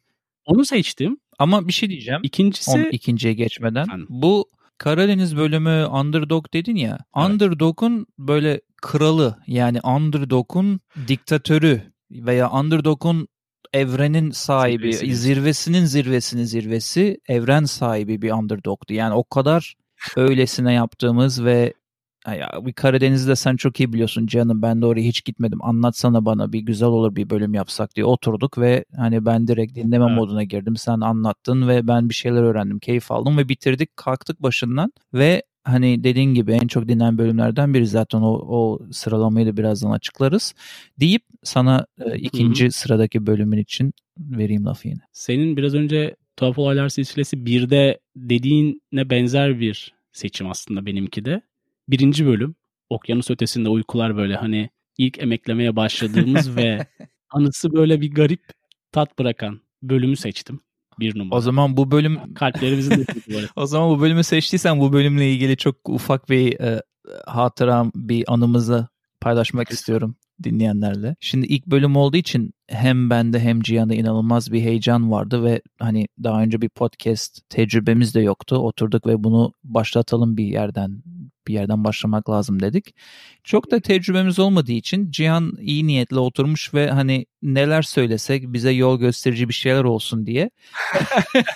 Onu 0.47 0.65
seçtim. 0.65 1.17
Ama 1.39 1.69
bir 1.69 1.73
şey 1.73 1.89
diyeceğim. 1.89 2.21
İkincisi 2.23 2.71
On, 2.71 2.91
ikinciye 2.93 3.35
geçmeden. 3.35 3.83
Efendim? 3.83 4.07
Bu 4.11 4.51
Karadeniz 4.79 5.37
bölümü 5.37 5.87
underdog 5.87 6.53
dedin 6.53 6.77
ya. 6.77 6.99
Evet. 7.17 7.31
Underdog'un 7.31 8.07
böyle 8.19 8.61
kralı 8.83 9.39
yani 9.47 9.81
underdog'un 9.81 10.81
diktatörü 11.09 11.83
veya 12.11 12.51
underdog'un 12.51 13.29
evrenin 13.73 14.31
sahibi, 14.31 14.93
Zirvesi. 14.93 15.17
zirvesinin 15.17 15.85
zirvesinin 15.85 16.45
zirvesi, 16.45 17.19
evren 17.29 17.65
sahibi 17.65 18.23
bir 18.23 18.33
underdog'du. 18.33 18.93
Yani 18.93 19.15
o 19.15 19.25
kadar 19.25 19.75
öylesine 20.17 20.73
yaptığımız 20.73 21.45
ve 21.45 21.73
ya 22.27 22.51
bir 22.67 22.73
Karadeniz'de 22.73 23.37
sen 23.37 23.57
çok 23.57 23.81
iyi 23.81 23.93
biliyorsun 23.93 24.27
canım 24.27 24.63
ben 24.63 24.83
de 24.83 24.87
oraya 24.87 25.03
hiç 25.03 25.25
gitmedim 25.25 25.65
anlatsana 25.65 26.25
bana 26.25 26.53
bir 26.53 26.61
güzel 26.61 26.89
olur 26.89 27.17
bir 27.17 27.31
bölüm 27.31 27.55
yapsak 27.55 27.97
diye 27.97 28.07
oturduk 28.07 28.59
ve 28.59 28.85
hani 28.97 29.27
ben 29.27 29.47
direkt 29.49 29.75
dinleme 29.75 30.05
Evet. 30.05 30.17
moduna 30.17 30.43
girdim 30.45 30.77
sen 30.77 31.01
anlattın 31.01 31.69
ve 31.69 31.89
ben 31.89 32.09
bir 32.09 32.15
şeyler 32.15 32.43
öğrendim 32.43 32.79
keyif 32.79 33.13
aldım 33.13 33.39
ve 33.39 33.49
bitirdik 33.49 33.97
kalktık 33.97 34.43
başından 34.43 34.93
ve 35.15 35.43
hani 35.65 36.05
dediğin 36.05 36.35
gibi 36.35 36.53
en 36.53 36.67
çok 36.67 36.89
dinlenen 36.89 37.19
bölümlerden 37.19 37.75
biri 37.75 37.87
zaten 37.87 38.19
o, 38.21 38.29
o 38.49 38.79
sıralamayı 38.93 39.47
da 39.47 39.57
birazdan 39.57 39.91
açıklarız 39.91 40.55
deyip 41.01 41.23
sana 41.47 41.87
e, 42.01 42.19
ikinci 42.19 42.71
sıradaki 42.71 43.27
bölümün 43.27 43.59
için 43.59 43.93
vereyim 44.19 44.65
lafı 44.65 44.89
yine. 44.89 45.01
senin 45.13 45.57
biraz 45.57 45.75
önce 45.75 46.17
Tuhaf 46.37 46.59
Olaylar 46.59 46.89
silsilesi 46.89 47.37
1'de 47.37 47.99
dediğine 48.17 49.11
benzer 49.11 49.61
bir 49.61 49.95
seçim 50.13 50.51
aslında 50.51 50.87
benimki 50.87 51.25
de. 51.25 51.43
Birinci 51.89 52.27
bölüm. 52.27 52.55
Okyanus 52.91 53.31
ötesinde 53.31 53.69
uykular 53.69 54.17
böyle 54.17 54.37
hani 54.37 54.71
ilk 54.99 55.19
emeklemeye 55.19 55.77
başladığımız 55.77 56.57
ve 56.57 56.87
anısı 57.31 57.73
böyle 57.73 58.01
bir 58.01 58.15
garip 58.15 58.41
tat 58.93 59.19
bırakan 59.19 59.61
bölümü 59.83 60.17
seçtim. 60.17 60.61
Bir 61.01 61.19
numara. 61.19 61.39
O 61.39 61.41
zaman 61.41 61.77
bu 61.77 61.91
bölüm 61.91 62.35
Kalplerimizin 62.35 62.91
de 62.91 63.05
o 63.57 63.67
zaman 63.67 63.91
bu 63.91 64.01
bölümü 64.01 64.25
seçtiysen 64.25 64.81
bu 64.81 64.93
bölümle 64.93 65.33
ilgili 65.33 65.57
çok 65.57 65.89
ufak 65.89 66.31
bir 66.31 66.61
e, 66.61 66.83
hatıram, 67.27 67.93
bir 67.95 68.25
anımızı 68.27 68.89
paylaşmak 69.21 69.71
istiyorum 69.71 70.17
dinleyenlerle. 70.43 71.17
Şimdi 71.21 71.47
ilk 71.47 71.67
bölüm 71.67 71.97
olduğu 71.97 72.17
için 72.17 72.55
hem 72.69 73.11
bende 73.11 73.41
hem 73.41 73.61
Cihan'da 73.61 73.95
inanılmaz 73.95 74.53
bir 74.53 74.61
heyecan 74.61 75.11
vardı 75.11 75.45
ve 75.45 75.63
hani 75.79 76.09
daha 76.23 76.43
önce 76.43 76.61
bir 76.61 76.69
podcast 76.69 77.51
tecrübemiz 77.51 78.15
de 78.15 78.21
yoktu. 78.21 78.57
Oturduk 78.57 79.07
ve 79.07 79.25
bunu 79.25 79.53
başlatalım 79.65 80.37
bir 80.37 80.45
yerden 80.45 81.03
bir 81.49 81.55
yerden 81.55 81.85
başlamak 81.85 82.31
lazım 82.31 82.61
dedik. 82.61 82.95
Çok 83.45 83.71
da 83.71 83.81
tecrübemiz 83.81 84.39
olmadığı 84.39 84.73
için 84.73 85.11
Cihan 85.11 85.53
iyi 85.61 85.87
niyetle 85.87 86.19
oturmuş 86.19 86.75
ve 86.75 86.91
hani 86.91 87.27
neler 87.43 87.83
söylesek 87.83 88.53
bize 88.53 88.71
yol 88.71 88.99
gösterici 88.99 89.49
bir 89.49 89.55
şeyler 89.55 89.85
olsun 89.85 90.27
diye 90.27 90.51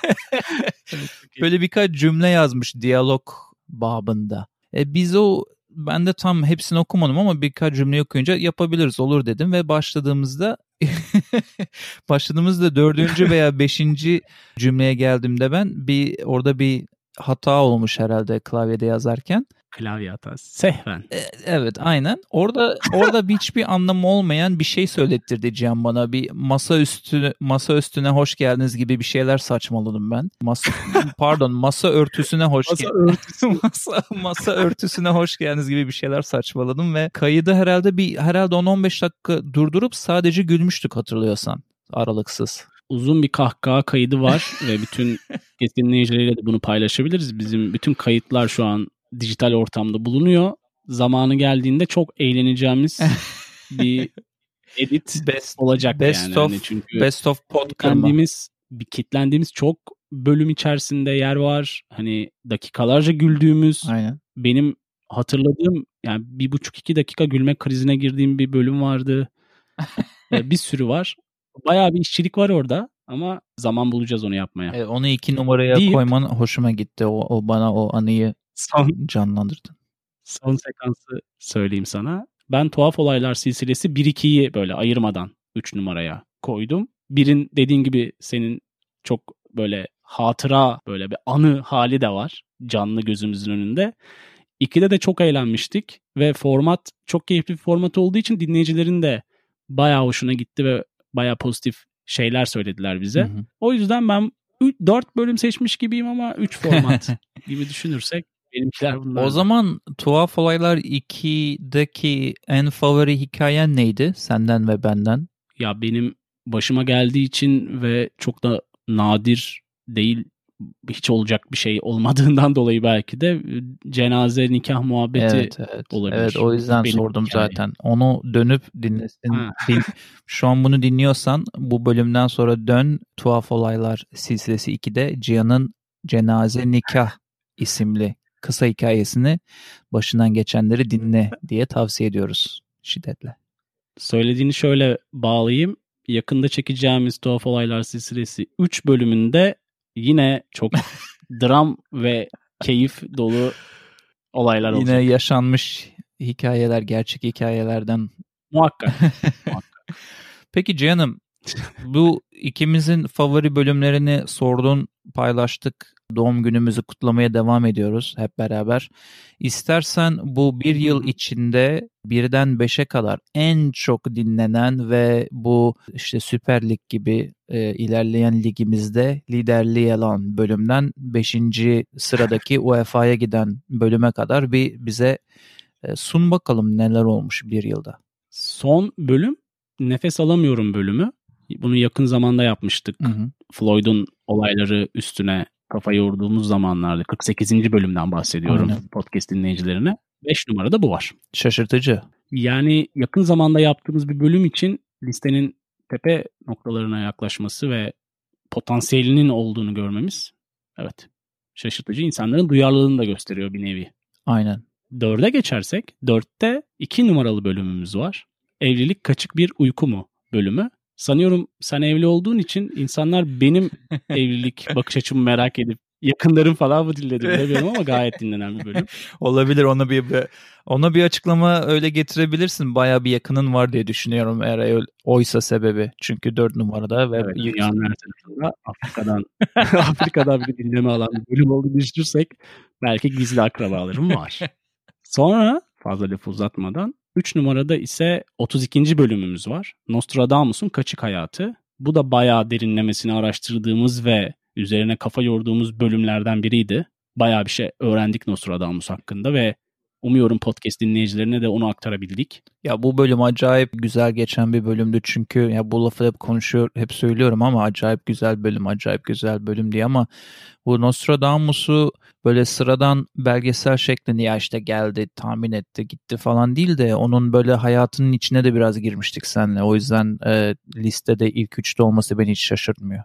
böyle 1.41 1.61
birkaç 1.61 1.91
cümle 1.91 2.29
yazmış 2.29 2.75
diyalog 2.75 3.23
babında. 3.69 4.47
E 4.75 4.95
biz 4.95 5.17
o 5.17 5.45
ben 5.71 6.07
de 6.07 6.13
tam 6.13 6.45
hepsini 6.45 6.79
okumadım 6.79 7.19
ama 7.19 7.43
birkaç 7.43 7.75
cümle 7.75 8.03
okuyunca 8.03 8.37
yapabiliriz 8.37 9.01
olur 9.01 9.27
dedim 9.27 9.53
ve 9.53 9.69
başladığımızda 9.69 10.57
başladığımızda 12.09 12.77
dördüncü 12.77 13.31
veya 13.31 13.59
beşinci 13.59 14.21
cümleye 14.59 14.95
geldiğimde 14.95 15.53
ben 15.53 15.87
bir 15.87 16.23
orada 16.25 16.59
bir 16.59 16.87
hata 17.19 17.63
olmuş 17.63 17.99
herhalde 17.99 18.41
klavyede 18.41 18.87
yazarken. 18.87 19.47
Klavye 19.71 20.11
hatası. 20.11 20.59
Sehven. 20.59 21.05
E, 21.13 21.19
Evet 21.45 21.77
aynen. 21.79 22.23
Orada 22.31 22.79
orada 22.95 23.29
bir 23.29 23.35
hiçbir 23.41 23.75
anlamı 23.75 24.07
olmayan 24.07 24.59
bir 24.59 24.65
şey 24.65 24.87
söylettirdi 24.87 25.55
Cihan 25.55 25.85
bana. 25.85 26.13
Bir 26.13 26.31
masa 26.31 26.79
üstü 26.79 27.33
masa 27.41 27.77
üstüne 27.77 28.09
hoş 28.09 28.35
geldiniz 28.35 28.77
gibi 28.77 28.99
bir 28.99 29.05
şeyler 29.05 29.39
saçmaladım 29.39 30.11
ben. 30.11 30.31
Masa 30.43 30.73
pardon 31.19 31.53
masa 31.53 31.89
örtüsüne 31.89 32.45
hoş 32.45 32.67
Masa 32.71 32.83
geldiniz. 32.85 33.19
masa 33.63 34.03
masa 34.23 34.53
örtüsüne 34.53 35.09
hoş 35.09 35.37
geldiniz 35.37 35.69
gibi 35.69 35.87
bir 35.87 35.93
şeyler 35.93 36.23
saçmaladım 36.23 36.95
ve 36.95 37.11
kaydı 37.13 37.55
herhalde 37.55 37.97
bir 37.97 38.17
herhalde 38.19 38.55
10-15 38.55 39.03
dakika 39.03 39.55
durdurup 39.55 39.95
sadece 39.95 40.43
gülmüştük 40.43 40.97
hatırlıyorsan 40.97 41.63
aralıksız. 41.93 42.65
Uzun 42.89 43.23
bir 43.23 43.29
kahkaha 43.29 43.83
kaydı 43.83 44.21
var 44.21 44.45
ve 44.69 44.83
bütün 44.83 45.19
dinleyicileriyle 45.77 46.37
de 46.37 46.47
bunu 46.47 46.61
paylaşabiliriz. 46.61 47.39
Bizim 47.39 47.73
bütün 47.75 47.95
kayıtlar 47.95 48.49
şu 48.49 48.65
an 48.65 48.87
dijital 49.21 49.53
ortamda 49.53 50.05
bulunuyor. 50.05 50.53
Zamanı 50.87 51.35
geldiğinde 51.35 51.87
çok 51.87 52.21
eğleneceğimiz 52.21 53.01
bir 53.71 54.11
edit 54.77 55.23
Best 55.27 55.59
olacak 55.59 56.01
best 56.01 56.23
yani. 56.23 56.39
of 56.39 56.51
Hani 56.51 56.61
çünkü 56.63 57.01
best 57.01 57.27
of 57.27 57.41
kitlendiğimiz, 57.69 58.49
bir 58.71 58.85
kitlendiğimiz 58.85 59.53
çok 59.53 59.77
bölüm 60.13 60.51
içerisinde 60.51 61.11
yer 61.11 61.37
var. 61.37 61.83
Hani 61.93 62.31
dakikalarca 62.51 63.13
güldüğümüz, 63.13 63.83
Aynen. 63.89 64.21
benim 64.37 64.77
hatırladığım 65.09 65.87
yani 66.07 66.23
bir 66.27 66.53
buçuk 66.53 66.79
iki 66.79 66.97
dakika 66.97 67.25
gülme 67.25 67.55
krizine 67.55 67.97
girdiğim 67.97 68.39
bir 68.39 68.53
bölüm 68.53 68.83
vardı. 68.83 69.29
Bir 70.33 70.57
sürü 70.57 70.89
var. 70.89 71.17
Bayağı 71.67 71.95
bir 71.95 72.01
işçilik 72.01 72.39
var 72.39 72.49
orada 72.49 72.89
ama 73.07 73.41
zaman 73.59 73.93
bulacağız 73.93 74.25
onu 74.25 74.35
yapmaya. 74.35 74.73
Evet, 74.75 74.89
onu 74.89 75.07
iki 75.07 75.37
numaraya 75.37 75.77
Deyip- 75.77 75.93
koyman 75.93 76.23
hoşuma 76.23 76.71
gitti. 76.71 77.07
O, 77.07 77.37
o 77.37 77.49
bana 77.49 77.75
o 77.75 77.97
anıyı 77.97 78.35
Son, 78.61 78.93
canlandırdın. 79.07 79.77
son 80.25 80.57
sekansı 80.57 81.21
söyleyeyim 81.39 81.87
sana. 81.87 82.27
Ben 82.51 82.69
Tuhaf 82.69 82.99
Olaylar 82.99 83.35
silsilesi 83.35 83.89
1-2'yi 83.89 84.55
böyle 84.55 84.75
ayırmadan 84.75 85.37
3 85.55 85.75
numaraya 85.75 86.25
koydum. 86.43 86.89
Birin 87.11 87.51
dediğin 87.57 87.85
gibi 87.85 88.13
senin 88.21 88.61
çok 89.05 89.21
böyle 89.55 89.87
hatıra 90.03 90.81
böyle 90.87 91.11
bir 91.11 91.17
anı 91.27 91.61
hali 91.61 92.01
de 92.01 92.09
var. 92.09 92.43
Canlı 92.67 93.01
gözümüzün 93.01 93.53
önünde. 93.53 93.93
İkide 94.61 94.91
de 94.91 94.99
çok 94.99 95.21
eğlenmiştik 95.21 96.01
ve 96.17 96.33
format 96.33 96.91
çok 97.07 97.29
keyifli 97.29 97.55
bir 97.55 97.59
format 97.59 97.99
olduğu 97.99 98.19
için 98.19 98.41
dinleyicilerin 98.41 99.03
de 99.03 99.23
bayağı 99.69 100.05
hoşuna 100.05 100.33
gitti 100.33 100.65
ve 100.65 100.85
bayağı 101.15 101.37
pozitif 101.37 101.85
şeyler 102.07 102.45
söylediler 102.45 103.01
bize. 103.01 103.21
Hı 103.21 103.25
hı. 103.25 103.45
O 103.61 103.73
yüzden 103.73 104.09
ben 104.09 104.33
4 104.87 105.17
bölüm 105.17 105.39
seçmiş 105.39 105.77
gibiyim 105.77 106.09
ama 106.09 106.35
3 106.35 106.59
format 106.59 107.09
gibi 107.47 107.69
düşünürsek 107.69 108.27
benimkiler 108.55 109.01
bunlar. 109.05 109.25
O 109.25 109.31
zaman 109.31 109.81
Tuhaf 109.99 110.39
Olaylar 110.39 110.77
2'deki 110.79 112.35
en 112.49 112.71
favori 112.71 113.21
hikayen 113.21 113.77
neydi? 113.77 114.13
Senden 114.17 114.69
ve 114.69 114.83
benden. 114.83 115.29
ya 115.59 115.81
benim 115.83 116.15
başıma 116.47 116.83
geldiği 116.83 117.25
için 117.25 117.83
ve 117.83 118.11
çok 118.19 118.43
da 118.45 118.61
nadir 118.89 119.61
değil 119.89 120.25
hiç 120.91 121.11
olacak 121.11 121.53
bir 121.53 121.57
şey 121.57 121.79
olmadığından 121.83 122.55
dolayı 122.57 122.83
belki 122.83 123.21
de 123.21 123.43
cenaze 123.91 124.51
nikah 124.53 124.83
muhabbeti 124.83 125.37
Evet, 125.37 125.57
evet. 125.61 125.87
olabilir. 125.93 126.21
Evet, 126.21 126.37
o 126.37 126.55
yüzden 126.55 126.85
Benim 126.85 126.97
sordum 126.97 127.27
hikayem. 127.27 127.49
zaten. 127.51 127.73
Onu 127.83 128.23
dönüp 128.35 128.63
dinlesin. 128.83 129.33
Din- 129.69 129.83
Şu 130.27 130.49
an 130.49 130.65
bunu 130.65 130.83
dinliyorsan 130.83 131.45
bu 131.59 131.87
bölümden 131.87 132.27
sonra 132.27 132.67
dön 132.67 133.01
Tuhaf 133.17 133.53
Olaylar 133.53 134.05
silsilesi 134.15 134.73
2'de 134.73 135.15
Cihan'ın 135.21 135.75
Cenaze 136.07 136.71
Nikah 136.71 137.11
isimli 137.57 138.15
kısa 138.41 138.67
hikayesini 138.67 139.41
başından 139.93 140.35
geçenleri 140.35 140.91
dinle 140.91 141.31
diye 141.49 141.67
tavsiye 141.67 142.09
ediyoruz 142.09 142.61
şiddetle. 142.83 143.37
Söylediğini 143.99 144.55
şöyle 144.55 144.99
bağlayayım. 145.13 145.77
Yakında 146.09 146.49
çekeceğimiz 146.49 147.19
Tuhaf 147.19 147.47
Olaylar 147.47 147.83
silsilesi 147.83 148.47
3 148.59 148.87
bölümünde 148.87 149.55
yine 149.97 150.43
çok 150.51 150.73
dram 151.41 151.77
ve 151.93 152.29
keyif 152.63 153.03
dolu 153.17 153.53
olaylar 154.33 154.73
olacak. 154.73 154.89
Yine 154.89 155.11
yaşanmış 155.11 155.91
hikayeler, 156.21 156.83
gerçek 156.83 157.23
hikayelerden 157.23 158.11
Muhakkak. 158.51 158.95
Peki 160.53 160.77
Cihan'ım 160.77 161.21
bu 161.85 162.23
ikimizin 162.33 163.07
favori 163.07 163.57
bölümlerini 163.57 164.23
sordun, 164.27 164.89
paylaştık. 165.15 166.00
Doğum 166.17 166.43
günümüzü 166.43 166.83
kutlamaya 166.83 167.35
devam 167.35 167.67
ediyoruz 167.67 168.15
hep 168.19 168.39
beraber. 168.39 168.91
İstersen 169.41 170.19
bu 170.23 170.61
bir 170.61 170.77
yıl 170.77 171.05
içinde 171.05 171.89
birden 172.05 172.59
beşe 172.59 172.85
kadar 172.85 173.19
en 173.35 173.71
çok 173.71 174.15
dinlenen 174.15 174.91
ve 174.91 175.29
bu 175.33 175.75
işte 175.93 176.21
Süper 176.21 176.69
Lig 176.69 176.81
gibi 176.89 177.33
e, 177.49 177.75
ilerleyen 177.75 178.43
ligimizde 178.43 179.21
liderliği 179.31 179.95
alan 179.95 180.39
bölümden 180.39 180.93
5. 180.97 181.37
sıradaki 181.97 182.61
UEFA'ya 182.61 183.15
giden 183.15 183.61
bölüme 183.71 184.13
kadar 184.13 184.53
bir 184.53 184.87
bize 184.87 185.19
e, 185.83 185.97
sun 185.97 186.31
bakalım 186.31 186.79
neler 186.79 187.05
olmuş 187.05 187.43
bir 187.45 187.63
yılda. 187.63 187.99
Son 188.31 188.93
bölüm 188.99 189.37
Nefes 189.81 190.21
Alamıyorum 190.21 190.75
bölümü. 190.75 191.13
Bunu 191.59 191.77
yakın 191.77 192.05
zamanda 192.05 192.43
yapmıştık. 192.43 192.97
Hı 193.03 193.09
hı. 193.09 193.31
Floyd'un 193.53 194.07
olayları 194.27 194.89
üstüne 194.95 195.47
kafa 195.71 195.93
yorduğumuz 195.93 196.49
zamanlarda 196.49 197.03
48. 197.05 197.73
bölümden 197.73 198.13
bahsediyorum 198.13 198.69
Aynen. 198.71 198.89
podcast 198.89 199.31
dinleyicilerine. 199.31 199.97
5 200.25 200.49
numarada 200.49 200.83
bu 200.83 200.91
var. 200.91 201.13
Şaşırtıcı. 201.33 202.01
Yani 202.31 202.89
yakın 202.95 203.23
zamanda 203.23 203.61
yaptığımız 203.61 204.09
bir 204.09 204.21
bölüm 204.21 204.45
için 204.45 204.81
listenin 205.03 205.57
tepe 205.91 206.25
noktalarına 206.47 207.01
yaklaşması 207.01 207.71
ve 207.71 207.93
potansiyelinin 208.51 209.29
olduğunu 209.29 209.75
görmemiz 209.75 210.33
evet 210.79 211.09
şaşırtıcı. 211.55 212.03
İnsanların 212.03 212.49
duyarlılığını 212.49 212.99
da 212.99 213.05
gösteriyor 213.05 213.53
bir 213.53 213.65
nevi. 213.65 213.91
Aynen. 214.27 214.63
Dörde 215.01 215.31
geçersek, 215.31 215.97
dörtte 216.07 216.63
iki 216.79 217.09
numaralı 217.09 217.45
bölümümüz 217.45 217.97
var. 217.97 218.27
Evlilik 218.61 219.05
kaçık 219.05 219.37
bir 219.37 219.53
uyku 219.59 219.87
mu 219.87 220.09
bölümü. 220.33 220.71
Sanıyorum 221.05 221.47
sen 221.61 221.83
evli 221.83 222.07
olduğun 222.07 222.39
için 222.39 222.73
insanlar 222.77 223.41
benim 223.41 223.71
evlilik 224.11 224.67
bakış 224.75 224.97
açımı 224.97 225.23
merak 225.23 225.59
edip 225.59 225.79
yakınlarım 226.03 226.55
falan 226.55 226.87
mı 226.87 226.97
dinledi 226.97 227.29
bilmiyorum 227.29 227.69
ama 227.69 227.83
gayet 227.83 228.21
dinlenen 228.21 228.59
bir 228.59 228.65
bölüm. 228.65 228.87
Olabilir 229.21 229.65
ona 229.65 229.91
bir 229.91 230.11
bir- 230.11 230.25
ona 230.67 230.95
bir 230.95 231.03
açıklama 231.05 231.63
öyle 231.63 231.91
getirebilirsin. 231.91 232.75
Baya 232.75 233.05
bir 233.05 233.11
yakının 233.11 233.55
var 233.55 233.73
diye 233.73 233.87
düşünüyorum 233.87 234.43
eğer 234.43 234.59
öyle- 234.59 234.87
oysa 235.05 235.41
sebebi. 235.41 235.91
Çünkü 236.01 236.37
dört 236.37 236.57
numarada 236.57 237.13
ve 237.13 237.17
Evet, 237.25 237.37
dünyanın 237.37 237.83
her 237.85 237.95
tarafında 237.95 238.55
Afrika'dan 238.65 239.25
Afrika'dan 239.91 240.41
bir 240.41 240.57
dinleme 240.59 240.91
alan 240.91 241.09
bir 241.13 241.37
bölüm 241.37 241.51
olduğunu 241.51 241.75
düşünürsek 241.81 242.29
belki 242.83 243.11
gizli 243.11 243.43
akrabalarım 243.43 244.11
var. 244.15 244.41
Sonra 245.05 245.61
fazla 245.77 246.11
lafı 246.11 246.31
uzatmadan 246.31 246.95
3 247.21 247.37
numarada 247.37 247.77
ise 247.77 248.25
32. 248.39 248.99
bölümümüz 248.99 249.49
var. 249.49 249.73
Nostradamus'un 249.89 250.69
Kaçık 250.69 251.03
Hayatı. 251.03 251.55
Bu 251.79 251.95
da 251.95 252.11
bayağı 252.11 252.51
derinlemesine 252.51 253.13
araştırdığımız 253.13 254.05
ve 254.05 254.35
üzerine 254.57 254.97
kafa 254.97 255.23
yorduğumuz 255.23 255.81
bölümlerden 255.81 256.43
biriydi. 256.43 256.87
Bayağı 257.17 257.45
bir 257.45 257.51
şey 257.51 257.71
öğrendik 257.81 258.27
Nostradamus 258.27 258.91
hakkında 258.91 259.35
ve 259.35 259.55
umuyorum 260.03 260.39
podcast 260.39 260.81
dinleyicilerine 260.81 261.43
de 261.43 261.49
onu 261.49 261.69
aktarabildik. 261.69 262.43
Ya 262.65 262.83
bu 262.83 262.99
bölüm 262.99 263.23
acayip 263.23 263.71
güzel 263.73 264.13
geçen 264.13 264.53
bir 264.53 264.65
bölümdü 264.65 265.01
çünkü 265.03 265.39
ya 265.41 265.71
bu 265.71 265.85
lafı 265.85 266.07
hep 266.07 266.21
konuşuyor, 266.21 266.71
hep 266.75 266.93
söylüyorum 266.93 267.43
ama 267.43 267.63
acayip 267.63 268.07
güzel 268.07 268.45
bölüm, 268.45 268.67
acayip 268.67 269.05
güzel 269.05 269.47
bölüm 269.47 269.73
diye 269.73 269.85
ama 269.85 270.07
bu 270.67 270.81
Nostradamus'u 270.81 271.93
böyle 272.25 272.45
sıradan 272.45 273.07
belgesel 273.17 273.77
şeklinde 273.77 274.23
ya 274.23 274.37
işte 274.37 274.61
geldi, 274.61 275.09
tahmin 275.17 275.53
etti, 275.53 275.89
gitti 275.89 276.17
falan 276.17 276.57
değil 276.57 276.79
de 276.79 276.95
onun 276.95 277.33
böyle 277.33 277.55
hayatının 277.55 278.13
içine 278.13 278.45
de 278.45 278.55
biraz 278.55 278.81
girmiştik 278.81 279.27
seninle. 279.27 279.63
O 279.63 279.75
yüzden 279.75 280.19
e, 280.27 280.55
listede 280.77 281.31
ilk 281.31 281.59
üçte 281.59 281.83
olması 281.83 282.19
beni 282.19 282.31
hiç 282.31 282.41
şaşırtmıyor. 282.47 283.03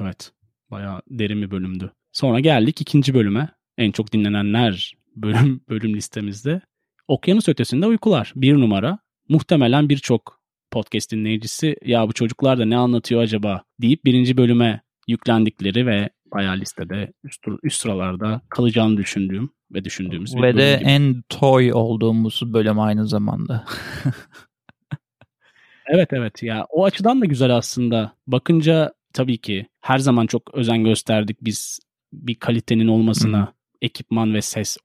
Evet. 0.00 0.32
Bayağı 0.70 1.02
derin 1.10 1.42
bir 1.42 1.50
bölümdü. 1.50 1.92
Sonra 2.12 2.40
geldik 2.40 2.80
ikinci 2.80 3.14
bölüme. 3.14 3.48
En 3.78 3.92
çok 3.92 4.12
dinlenenler 4.12 4.94
bölüm 5.22 5.60
bölüm 5.68 5.94
listemizde. 5.96 6.60
Okyanus 7.08 7.48
ötesinde 7.48 7.86
uykular. 7.86 8.32
Bir 8.36 8.54
numara. 8.54 8.98
Muhtemelen 9.28 9.88
birçok 9.88 10.40
podcast 10.70 11.12
dinleyicisi 11.12 11.76
ya 11.84 12.08
bu 12.08 12.12
çocuklar 12.12 12.58
da 12.58 12.64
ne 12.64 12.76
anlatıyor 12.76 13.22
acaba 13.22 13.62
deyip 13.82 14.04
birinci 14.04 14.36
bölüme 14.36 14.80
yüklendikleri 15.08 15.86
ve 15.86 16.10
bayağı 16.32 16.56
listede 16.56 17.12
üst, 17.24 17.44
üst 17.62 17.80
sıralarda 17.80 18.40
kalacağını 18.48 18.96
düşündüğüm 18.96 19.50
ve 19.72 19.84
düşündüğümüz 19.84 20.36
bir 20.36 20.42
Ve 20.42 20.56
de 20.56 20.76
gibi. 20.80 20.88
en 20.90 21.22
toy 21.28 21.72
olduğumuz 21.72 22.42
bölüm 22.44 22.80
aynı 22.80 23.06
zamanda. 23.06 23.64
Evet 25.90 26.12
evet 26.12 26.42
ya 26.42 26.66
o 26.70 26.84
açıdan 26.84 27.20
da 27.20 27.24
güzel 27.24 27.56
aslında. 27.56 28.12
Bakınca 28.26 28.92
tabii 29.12 29.38
ki 29.38 29.66
her 29.80 29.98
zaman 29.98 30.26
çok 30.26 30.54
özen 30.54 30.84
gösterdik 30.84 31.36
biz 31.42 31.80
bir 32.12 32.34
kalitenin 32.34 32.88
olmasına 32.88 33.52
ekipman 33.82 34.34
ve 34.34 34.42
ses. 34.42 34.76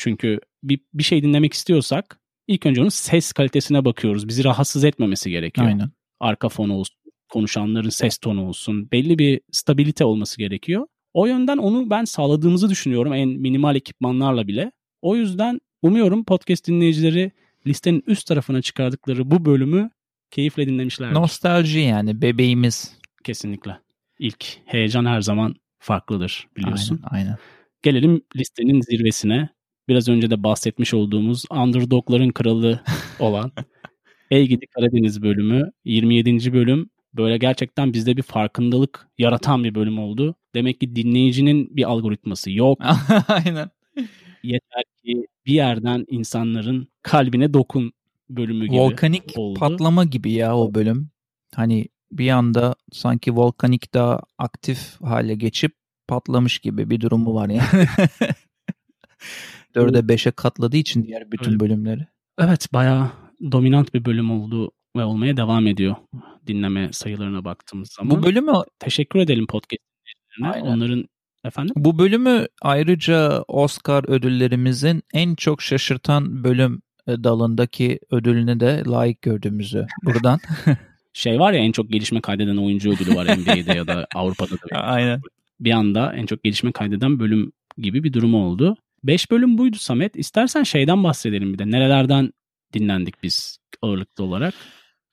Çünkü 0.00 0.40
bir, 0.62 0.80
bir 0.94 1.02
şey 1.02 1.22
dinlemek 1.22 1.52
istiyorsak 1.52 2.20
ilk 2.46 2.66
önce 2.66 2.80
onun 2.80 2.88
ses 2.88 3.32
kalitesine 3.32 3.84
bakıyoruz. 3.84 4.28
Bizi 4.28 4.44
rahatsız 4.44 4.84
etmemesi 4.84 5.30
gerekiyor. 5.30 5.66
Aynen. 5.66 5.90
Arka 6.20 6.48
fon 6.48 6.68
olsun, 6.68 6.96
konuşanların 7.28 7.88
ses 7.88 8.18
tonu 8.18 8.48
olsun. 8.48 8.90
Belli 8.92 9.18
bir 9.18 9.40
stabilite 9.52 10.04
olması 10.04 10.38
gerekiyor. 10.38 10.86
O 11.14 11.26
yönden 11.26 11.56
onu 11.56 11.90
ben 11.90 12.04
sağladığımızı 12.04 12.70
düşünüyorum 12.70 13.12
en 13.12 13.28
minimal 13.28 13.76
ekipmanlarla 13.76 14.46
bile. 14.46 14.72
O 15.02 15.16
yüzden 15.16 15.60
umuyorum 15.82 16.24
podcast 16.24 16.66
dinleyicileri 16.66 17.32
listenin 17.66 18.04
üst 18.06 18.26
tarafına 18.26 18.62
çıkardıkları 18.62 19.30
bu 19.30 19.44
bölümü 19.44 19.90
keyifle 20.30 20.66
dinlemişlerdir. 20.66 21.14
Nostalji 21.14 21.80
yani 21.80 22.22
bebeğimiz. 22.22 22.96
Kesinlikle. 23.24 23.78
İlk 24.18 24.58
heyecan 24.64 25.06
her 25.06 25.20
zaman 25.20 25.54
farklıdır 25.78 26.48
biliyorsun. 26.56 27.00
Aynen, 27.10 27.24
aynen. 27.24 27.38
Gelelim 27.82 28.22
listenin 28.36 28.80
zirvesine. 28.80 29.48
Biraz 29.90 30.08
önce 30.08 30.30
de 30.30 30.42
bahsetmiş 30.42 30.94
olduğumuz 30.94 31.44
underdogların 31.50 32.30
kralı 32.30 32.80
olan 33.18 33.52
Ey 34.30 34.48
Gidi 34.48 34.66
Karadeniz 34.66 35.22
bölümü 35.22 35.70
27. 35.84 36.52
bölüm 36.52 36.90
böyle 37.14 37.38
gerçekten 37.38 37.92
bizde 37.92 38.16
bir 38.16 38.22
farkındalık 38.22 39.08
yaratan 39.18 39.64
bir 39.64 39.74
bölüm 39.74 39.98
oldu. 39.98 40.34
Demek 40.54 40.80
ki 40.80 40.96
dinleyicinin 40.96 41.76
bir 41.76 41.90
algoritması 41.90 42.50
yok. 42.50 42.78
aynen. 43.28 43.70
Yeter 44.42 44.82
ki 45.04 45.26
bir 45.46 45.54
yerden 45.54 46.04
insanların 46.08 46.88
kalbine 47.02 47.54
dokun 47.54 47.92
bölümü 48.28 48.66
gibi 48.66 48.78
Volkanik 48.78 49.32
oldu. 49.36 49.58
patlama 49.58 50.04
gibi 50.04 50.32
ya 50.32 50.56
o 50.56 50.74
bölüm. 50.74 51.10
Hani 51.54 51.88
bir 52.12 52.30
anda 52.30 52.74
sanki 52.92 53.36
volkanik 53.36 53.94
daha 53.94 54.20
aktif 54.38 55.00
hale 55.00 55.34
geçip 55.34 55.72
patlamış 56.08 56.58
gibi 56.58 56.90
bir 56.90 57.00
durumu 57.00 57.34
var 57.34 57.48
yani. 57.48 57.86
Dörde 59.74 60.08
beşe 60.08 60.30
katladığı 60.30 60.76
için 60.76 61.04
diğer 61.04 61.32
bütün 61.32 61.50
Öyle. 61.50 61.60
bölümleri. 61.60 62.06
Evet 62.38 62.68
bayağı 62.72 63.10
dominant 63.52 63.94
bir 63.94 64.04
bölüm 64.04 64.30
oldu 64.30 64.72
ve 64.96 65.04
olmaya 65.04 65.36
devam 65.36 65.66
ediyor 65.66 65.96
dinleme 66.46 66.92
sayılarına 66.92 67.44
baktığımız 67.44 67.92
zaman. 67.92 68.10
Bu 68.10 68.22
bölümü 68.22 68.52
Teşekkür 68.78 69.18
edelim 69.18 69.46
podcast 69.46 69.80
dinleyicilerine. 69.80 70.66
Aynen. 70.66 70.76
Onların 70.76 71.04
efendim 71.44 71.74
bu 71.76 71.98
bölümü 71.98 72.46
ayrıca 72.62 73.42
Oscar 73.48 74.04
ödüllerimizin 74.08 75.02
en 75.14 75.34
çok 75.34 75.62
şaşırtan 75.62 76.44
bölüm 76.44 76.82
e, 77.06 77.24
dalındaki 77.24 77.98
ödülünü 78.10 78.60
de 78.60 78.82
layık 78.86 79.22
gördüğümüzü 79.22 79.86
buradan. 80.04 80.38
şey 81.12 81.40
var 81.40 81.52
ya 81.52 81.60
en 81.60 81.72
çok 81.72 81.90
gelişme 81.90 82.20
kaydeden 82.20 82.56
oyuncu 82.56 82.92
ödülü 82.92 83.14
var 83.14 83.24
NBA'de 83.24 83.72
ya 83.72 83.86
da 83.86 84.06
Avrupa'da 84.14 84.54
da. 84.54 84.80
Aynen. 84.80 85.20
Bir 85.60 85.70
anda 85.70 86.12
en 86.12 86.26
çok 86.26 86.42
gelişme 86.44 86.72
kaydeden 86.72 87.18
bölüm 87.18 87.52
gibi 87.78 88.04
bir 88.04 88.12
durum 88.12 88.34
oldu. 88.34 88.76
5 89.04 89.30
bölüm 89.30 89.58
buydu 89.58 89.76
Samet. 89.76 90.16
İstersen 90.16 90.62
şeyden 90.62 91.04
bahsedelim 91.04 91.52
bir 91.52 91.58
de. 91.58 91.70
Nerelerden 91.70 92.32
dinlendik 92.72 93.22
biz 93.22 93.58
ağırlıklı 93.82 94.24
olarak? 94.24 94.54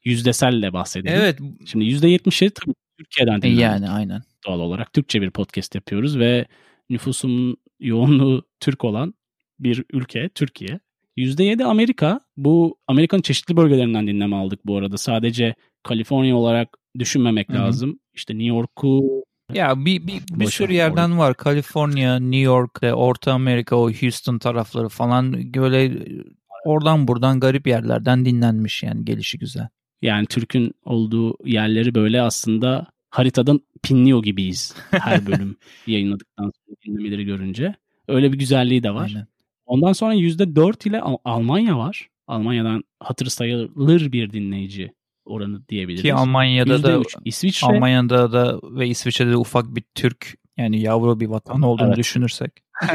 Yüzdeselle 0.03 0.73
bahsedelim. 0.73 1.17
Evet 1.17 1.39
Şimdi 1.65 1.85
%70'i 1.85 2.49
tabii 2.49 2.75
Türkiye'den 2.97 3.41
dinlendik. 3.41 3.61
yani 3.61 3.89
aynen. 3.89 4.21
doğal 4.47 4.59
olarak 4.59 4.93
Türkçe 4.93 5.21
bir 5.21 5.31
podcast 5.31 5.75
yapıyoruz 5.75 6.19
ve 6.19 6.45
nüfusun 6.89 7.57
yoğunluğu 7.79 8.43
Türk 8.59 8.83
olan 8.83 9.13
bir 9.59 9.83
ülke 9.93 10.29
Türkiye. 10.29 10.79
%7 11.17 11.63
Amerika. 11.63 12.19
Bu 12.37 12.79
Amerika'nın 12.87 13.21
çeşitli 13.21 13.57
bölgelerinden 13.57 14.07
dinleme 14.07 14.35
aldık 14.35 14.59
bu 14.65 14.77
arada. 14.77 14.97
Sadece 14.97 15.55
Kaliforniya 15.83 16.35
olarak 16.35 16.77
düşünmemek 16.99 17.49
Hı 17.49 17.53
hı. 17.53 17.57
lazım. 17.57 17.99
İşte 18.13 18.33
New 18.33 18.47
York'u 18.47 19.23
Ya 19.53 19.85
bir, 19.85 20.07
bir, 20.07 20.21
bir 20.31 20.45
sürü 20.45 20.73
yerden 20.73 21.17
var. 21.17 21.33
Kaliforniya, 21.37 22.19
New 22.19 22.37
York, 22.37 22.79
Orta 22.83 23.33
Amerika, 23.33 23.75
o 23.75 23.91
Houston 23.91 24.37
tarafları 24.37 24.89
falan 24.89 25.33
böyle 25.53 25.85
e, 25.85 26.23
oradan 26.65 27.07
buradan 27.07 27.39
garip 27.39 27.67
yerlerden 27.67 28.25
dinlenmiş 28.25 28.83
yani 28.83 29.05
gelişi 29.05 29.37
güzel. 29.39 29.67
yani 30.01 30.25
Türk'ün 30.25 30.71
olduğu 30.85 31.37
yerleri 31.45 31.95
böyle 31.95 32.21
aslında 32.21 32.87
haritadan 33.09 33.61
pinliyor 33.83 34.23
gibiyiz 34.23 34.75
her 34.91 35.25
bölüm 35.27 35.57
yayınladıktan 35.87 36.43
sonra 36.43 36.75
dinlemeleri 36.85 37.25
görünce. 37.25 37.75
Öyle 38.07 38.33
bir 38.33 38.39
güzelliği 38.39 38.83
de 38.83 38.93
var. 38.93 39.11
Aynen. 39.15 39.27
Ondan 39.65 39.93
sonra 39.93 40.13
%4 40.15 40.89
ile 40.89 41.01
Al- 41.01 41.17
Almanya 41.25 41.77
var. 41.77 42.09
Almanya'dan 42.27 42.83
hatır 42.99 43.25
sayılır 43.25 44.11
bir 44.11 44.33
dinleyici 44.33 44.93
oranı 45.27 45.67
diyebiliriz. 45.69 46.01
Ki 46.01 46.13
Almanya'da 46.13 46.83
da 46.83 46.91
%3. 46.91 47.21
İsviçre 47.25 47.67
Almanya'da 47.67 48.31
da 48.31 48.59
ve 48.63 48.87
İsviçre'de 48.87 49.31
de 49.31 49.37
ufak 49.37 49.75
bir 49.75 49.83
Türk 49.95 50.37
yani 50.57 50.81
yavru 50.81 51.19
bir 51.19 51.27
vatan 51.27 51.61
olduğunu 51.61 51.87
Evet. 51.87 51.97
düşünürsek. 51.97 52.51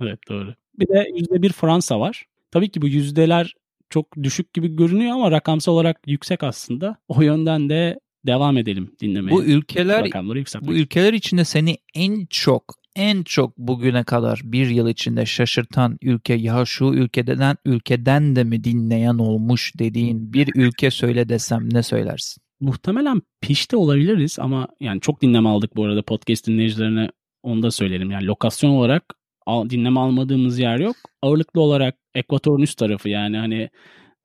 evet 0.00 0.18
doğru. 0.28 0.54
Bir 0.78 0.88
de 0.88 1.10
%1 1.16 1.52
Fransa 1.52 2.00
var. 2.00 2.24
Tabii 2.50 2.68
ki 2.70 2.82
bu 2.82 2.88
yüzdeler 2.88 3.54
çok 3.90 4.22
düşük 4.22 4.54
gibi 4.54 4.76
görünüyor 4.76 5.12
ama 5.12 5.30
rakamsal 5.30 5.72
olarak 5.72 6.00
yüksek 6.06 6.42
aslında. 6.42 6.96
O 7.08 7.22
yönden 7.22 7.68
de 7.68 8.00
devam 8.26 8.56
edelim 8.56 8.96
dinlemeye. 9.00 9.30
Bu 9.30 9.44
ülkeler 9.44 10.10
bu 10.60 10.72
ülkeler 10.74 11.12
içinde 11.12 11.44
seni 11.44 11.78
en 11.94 12.26
çok 12.26 12.79
en 12.96 13.22
çok 13.22 13.58
bugüne 13.58 14.04
kadar 14.04 14.40
bir 14.44 14.66
yıl 14.66 14.88
içinde 14.88 15.26
şaşırtan 15.26 15.98
ülke 16.02 16.34
ya 16.34 16.64
şu 16.64 16.84
ülkeden 16.84 17.56
ülkeden 17.64 18.36
de 18.36 18.44
mi 18.44 18.64
dinleyen 18.64 19.18
olmuş 19.18 19.72
dediğin 19.78 20.32
bir 20.32 20.48
ülke 20.54 20.90
söyle 20.90 21.28
desem 21.28 21.68
ne 21.72 21.82
söylersin? 21.82 22.42
Muhtemelen 22.60 23.22
pişte 23.40 23.76
olabiliriz 23.76 24.38
ama 24.38 24.68
yani 24.80 25.00
çok 25.00 25.22
dinleme 25.22 25.48
aldık 25.48 25.76
bu 25.76 25.84
arada 25.84 26.02
podcast 26.02 26.46
dinleyicilerine 26.46 27.10
onu 27.42 27.62
da 27.62 27.70
söylerim. 27.70 28.10
Yani 28.10 28.26
lokasyon 28.26 28.70
olarak 28.70 29.04
dinleme 29.48 30.00
almadığımız 30.00 30.58
yer 30.58 30.78
yok. 30.80 30.96
Ağırlıklı 31.22 31.60
olarak 31.60 31.96
ekvatorun 32.14 32.62
üst 32.62 32.78
tarafı 32.78 33.08
yani 33.08 33.36
hani 33.36 33.70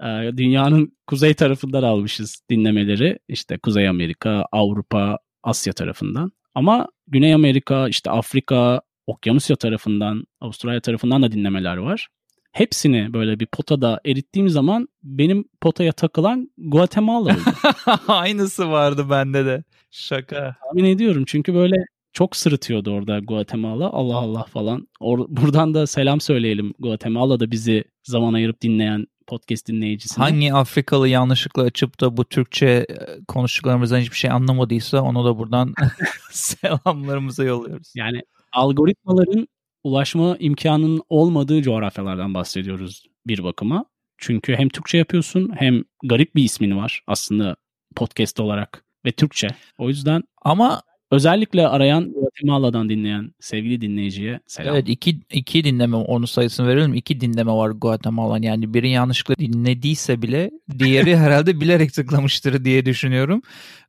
e, 0.04 0.38
dünyanın 0.38 0.97
kuzey 1.08 1.34
tarafından 1.34 1.84
almışız 1.84 2.41
dinlemeleri. 2.49 3.19
İşte 3.28 3.58
Kuzey 3.58 3.88
Amerika, 3.88 4.45
Avrupa, 4.51 5.17
Asya 5.43 5.73
tarafından. 5.73 6.32
Ama 6.56 6.88
Güney 7.08 7.34
Amerika, 7.34 7.88
işte 7.88 8.12
Afrika, 8.12 8.82
Okyanusya 9.08 9.56
tarafından, 9.56 10.24
Avustralya 10.41 10.82
tarafından 10.82 11.24
da 11.24 11.32
dinlemeler 11.32 11.78
var. 11.78 12.08
Hepsini 12.52 13.13
böyle 13.13 13.39
bir 13.39 13.46
potada 13.46 14.00
erittiğim 14.06 14.50
zaman 14.50 14.88
benim 15.04 15.46
potaya 15.62 15.91
takılan 15.91 16.52
Guatemala 16.58 17.20
oldu. 17.20 17.39
Aynısı 18.08 18.72
vardı 18.72 19.10
bende 19.10 19.46
de. 19.46 19.63
Şaka. 19.91 20.56
Tahmin 20.62 20.86
ediyorum 20.86 21.24
çünkü 21.28 21.54
böyle 21.54 21.76
çok 22.13 22.36
sırıtıyordu 22.36 22.91
orada 22.91 23.20
Guatemala. 23.20 23.89
Allah 23.89 24.18
Allah 24.18 24.44
falan. 24.44 24.88
Or- 25.02 25.26
buradan 25.41 25.74
da 25.74 25.88
selam 25.88 26.22
söyleyelim 26.22 26.74
Guatemala'da 26.80 27.52
bizi 27.52 27.84
zaman 28.04 28.34
ayırıp 28.34 28.62
dinleyen 28.62 29.08
podcast 29.28 29.68
dinleyicisine. 29.68 30.24
Hangi 30.24 30.54
Afrikalı 30.54 31.08
yanlışlıkla 31.08 31.64
açıp 31.64 32.02
da 32.02 32.18
bu 32.18 32.26
Türkçe 32.26 32.68
e, 32.68 32.86
konuştuklarımızdan 33.28 34.00
hiçbir 34.00 34.18
şey 34.18 34.32
anlamadıysa 34.32 35.02
onu 35.02 35.26
da 35.26 35.38
buradan 35.38 35.74
selamlarımızı 36.32 37.44
yolluyoruz. 37.44 37.94
Yani 37.96 38.22
algoritmaların 38.52 39.48
ulaşma 39.84 40.38
imkanının 40.40 41.02
olmadığı 41.10 41.62
coğrafyalardan 41.62 42.34
bahsediyoruz 42.34 43.06
bir 43.28 43.44
bakıma. 43.44 43.86
Çünkü 44.18 44.56
hem 44.56 44.70
Türkçe 44.70 44.98
yapıyorsun 44.98 45.52
hem 45.56 45.84
garip 46.04 46.36
bir 46.36 46.44
ismin 46.44 46.78
var 46.78 47.04
aslında 47.08 47.56
podcast 47.96 48.40
olarak 48.40 48.86
ve 49.06 49.12
Türkçe. 49.12 49.48
O 49.78 49.90
yüzden 49.90 50.24
Ama 50.42 50.82
Özellikle 51.12 51.68
arayan 51.68 52.13
Guatemala'dan 52.13 52.89
dinleyen 52.89 53.32
sevgili 53.39 53.82
dinleyiciye 53.82 54.39
selam. 54.48 54.76
Evet 54.76 54.89
iki, 54.89 55.20
iki 55.32 55.63
dinleme 55.63 55.96
onu 55.96 56.28
sayısını 56.28 56.68
verelim. 56.68 56.94
İki 56.94 57.22
dinleme 57.22 57.52
var 57.52 57.70
Guatemala'nın. 57.70 58.41
Yani 58.41 58.74
biri 58.74 58.89
yanlışlıkla 58.89 59.36
dinlediyse 59.36 60.22
bile 60.22 60.52
diğeri 60.80 61.18
herhalde 61.18 61.62
bilerek 61.62 61.94
tıklamıştır 61.94 62.65
diye 62.65 62.86
düşünüyorum. 62.86 63.41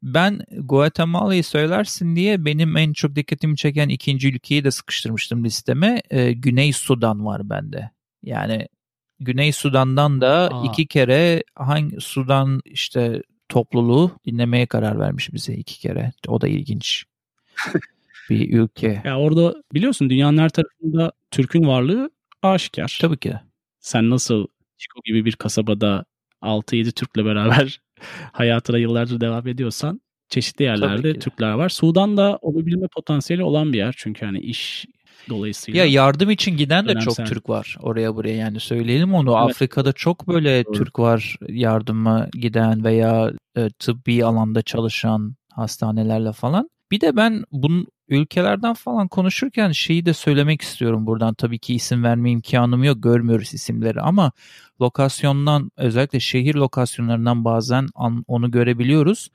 Ben 0.03 0.41
Guatemala'yı 0.59 1.45
söylersin 1.45 2.17
diye 2.17 2.45
benim 2.45 2.77
en 2.77 2.93
çok 2.93 3.17
dikkatimi 3.17 3.57
çeken 3.57 3.89
ikinci 3.89 4.29
ülkeyi 4.29 4.65
de 4.65 4.71
sıkıştırmıştım 4.71 5.45
listeme. 5.45 6.03
Ee, 6.11 6.33
Güney 6.33 6.73
Sudan 6.73 7.27
var 7.27 7.51
bende. 7.51 7.91
Yani 8.23 8.67
Güney 9.21 9.53
Sudan'dan 9.53 10.21
da 10.21 10.51
Aa. 10.53 10.67
iki 10.67 10.87
kere 10.87 11.43
hangi 11.55 12.01
Sudan 12.01 12.61
işte 12.65 13.23
topluluğu 13.49 14.11
dinlemeye 14.27 14.67
karar 14.67 14.99
vermiş 14.99 15.33
bize 15.33 15.55
iki 15.55 15.81
kere. 15.81 16.13
O 16.29 16.41
da 16.41 16.49
ilginç. 16.49 17.05
bir 18.31 18.59
ülke. 18.59 19.03
Ya 19.05 19.19
orada 19.19 19.55
biliyorsun 19.75 20.11
dünyanın 20.11 20.39
her 20.39 20.49
tarafında 20.49 21.13
Türk'ün 21.31 21.67
varlığı 21.67 22.11
aşikar. 22.43 22.99
Tabii 23.01 23.19
ki. 23.19 23.35
Sen 23.81 24.11
nasıl 24.11 24.47
Chico 24.79 25.01
gibi 25.05 25.25
bir 25.25 25.33
kasabada 25.33 26.05
6-7 26.43 26.93
Türk'le 26.93 27.17
beraber 27.25 27.81
hayatına 28.33 28.79
yıllardır 28.79 29.21
devam 29.21 29.49
ediyorsan 29.49 30.01
çeşitli 30.29 30.63
yerlerde. 30.63 31.19
Türkler 31.19 31.53
var. 31.53 31.69
Sudan 31.69 32.17
da 32.17 32.39
olabilme 32.43 32.89
potansiyeli 32.89 33.43
olan 33.43 33.73
bir 33.73 33.79
yer 33.79 33.95
çünkü 33.99 34.27
hani 34.27 34.41
iş 34.41 34.87
dolayısıyla. 35.29 35.85
Ya 35.85 35.91
yardım 35.91 36.31
için 36.31 36.57
giden 36.57 36.87
de 36.87 36.91
önemsenen. 36.91 37.27
çok 37.27 37.35
Türk 37.35 37.49
var 37.49 37.77
oraya 37.81 38.15
buraya 38.15 38.37
yani 38.37 38.61
söyleyelim 38.61 39.15
onu. 39.15 39.31
Evet. 39.31 39.51
Afrika'da 39.51 39.93
çok 39.93 40.29
böyle 40.29 40.65
Doğru. 40.65 40.73
Türk 40.73 40.99
var 40.99 41.37
yardıma 41.49 42.29
giden 42.33 42.85
veya 42.85 43.33
e, 43.57 43.71
tıbbi 43.71 44.25
alanda 44.25 44.63
çalışan 44.63 45.37
hastanelerle 45.53 46.33
falan. 46.33 46.71
Bir 46.91 47.01
de 47.01 47.17
ben 47.17 47.45
bunun 47.53 47.87
ülkelerden 48.09 48.75
falan 48.75 49.09
konuşurken 49.09 49.73
şeyi 49.73 50.07
de 50.07 50.15
söylemek 50.15 50.63
istiyorum 50.63 51.07
buradan. 51.07 51.35
Tabii 51.35 51.59
ki 51.59 51.75
isim 51.75 52.05
verme 52.05 52.31
imkanım 52.31 52.85
yok. 52.85 53.03
Görmüyoruz 53.03 53.55
isimleri 53.55 54.01
ama 54.01 54.33
lokasyondan 54.81 55.71
özellikle 55.77 56.21
şehir 56.21 56.55
lokasyonlarından 56.55 57.45
bazen 57.45 57.87
onu 58.27 58.51
görebiliyoruz. 58.51 59.29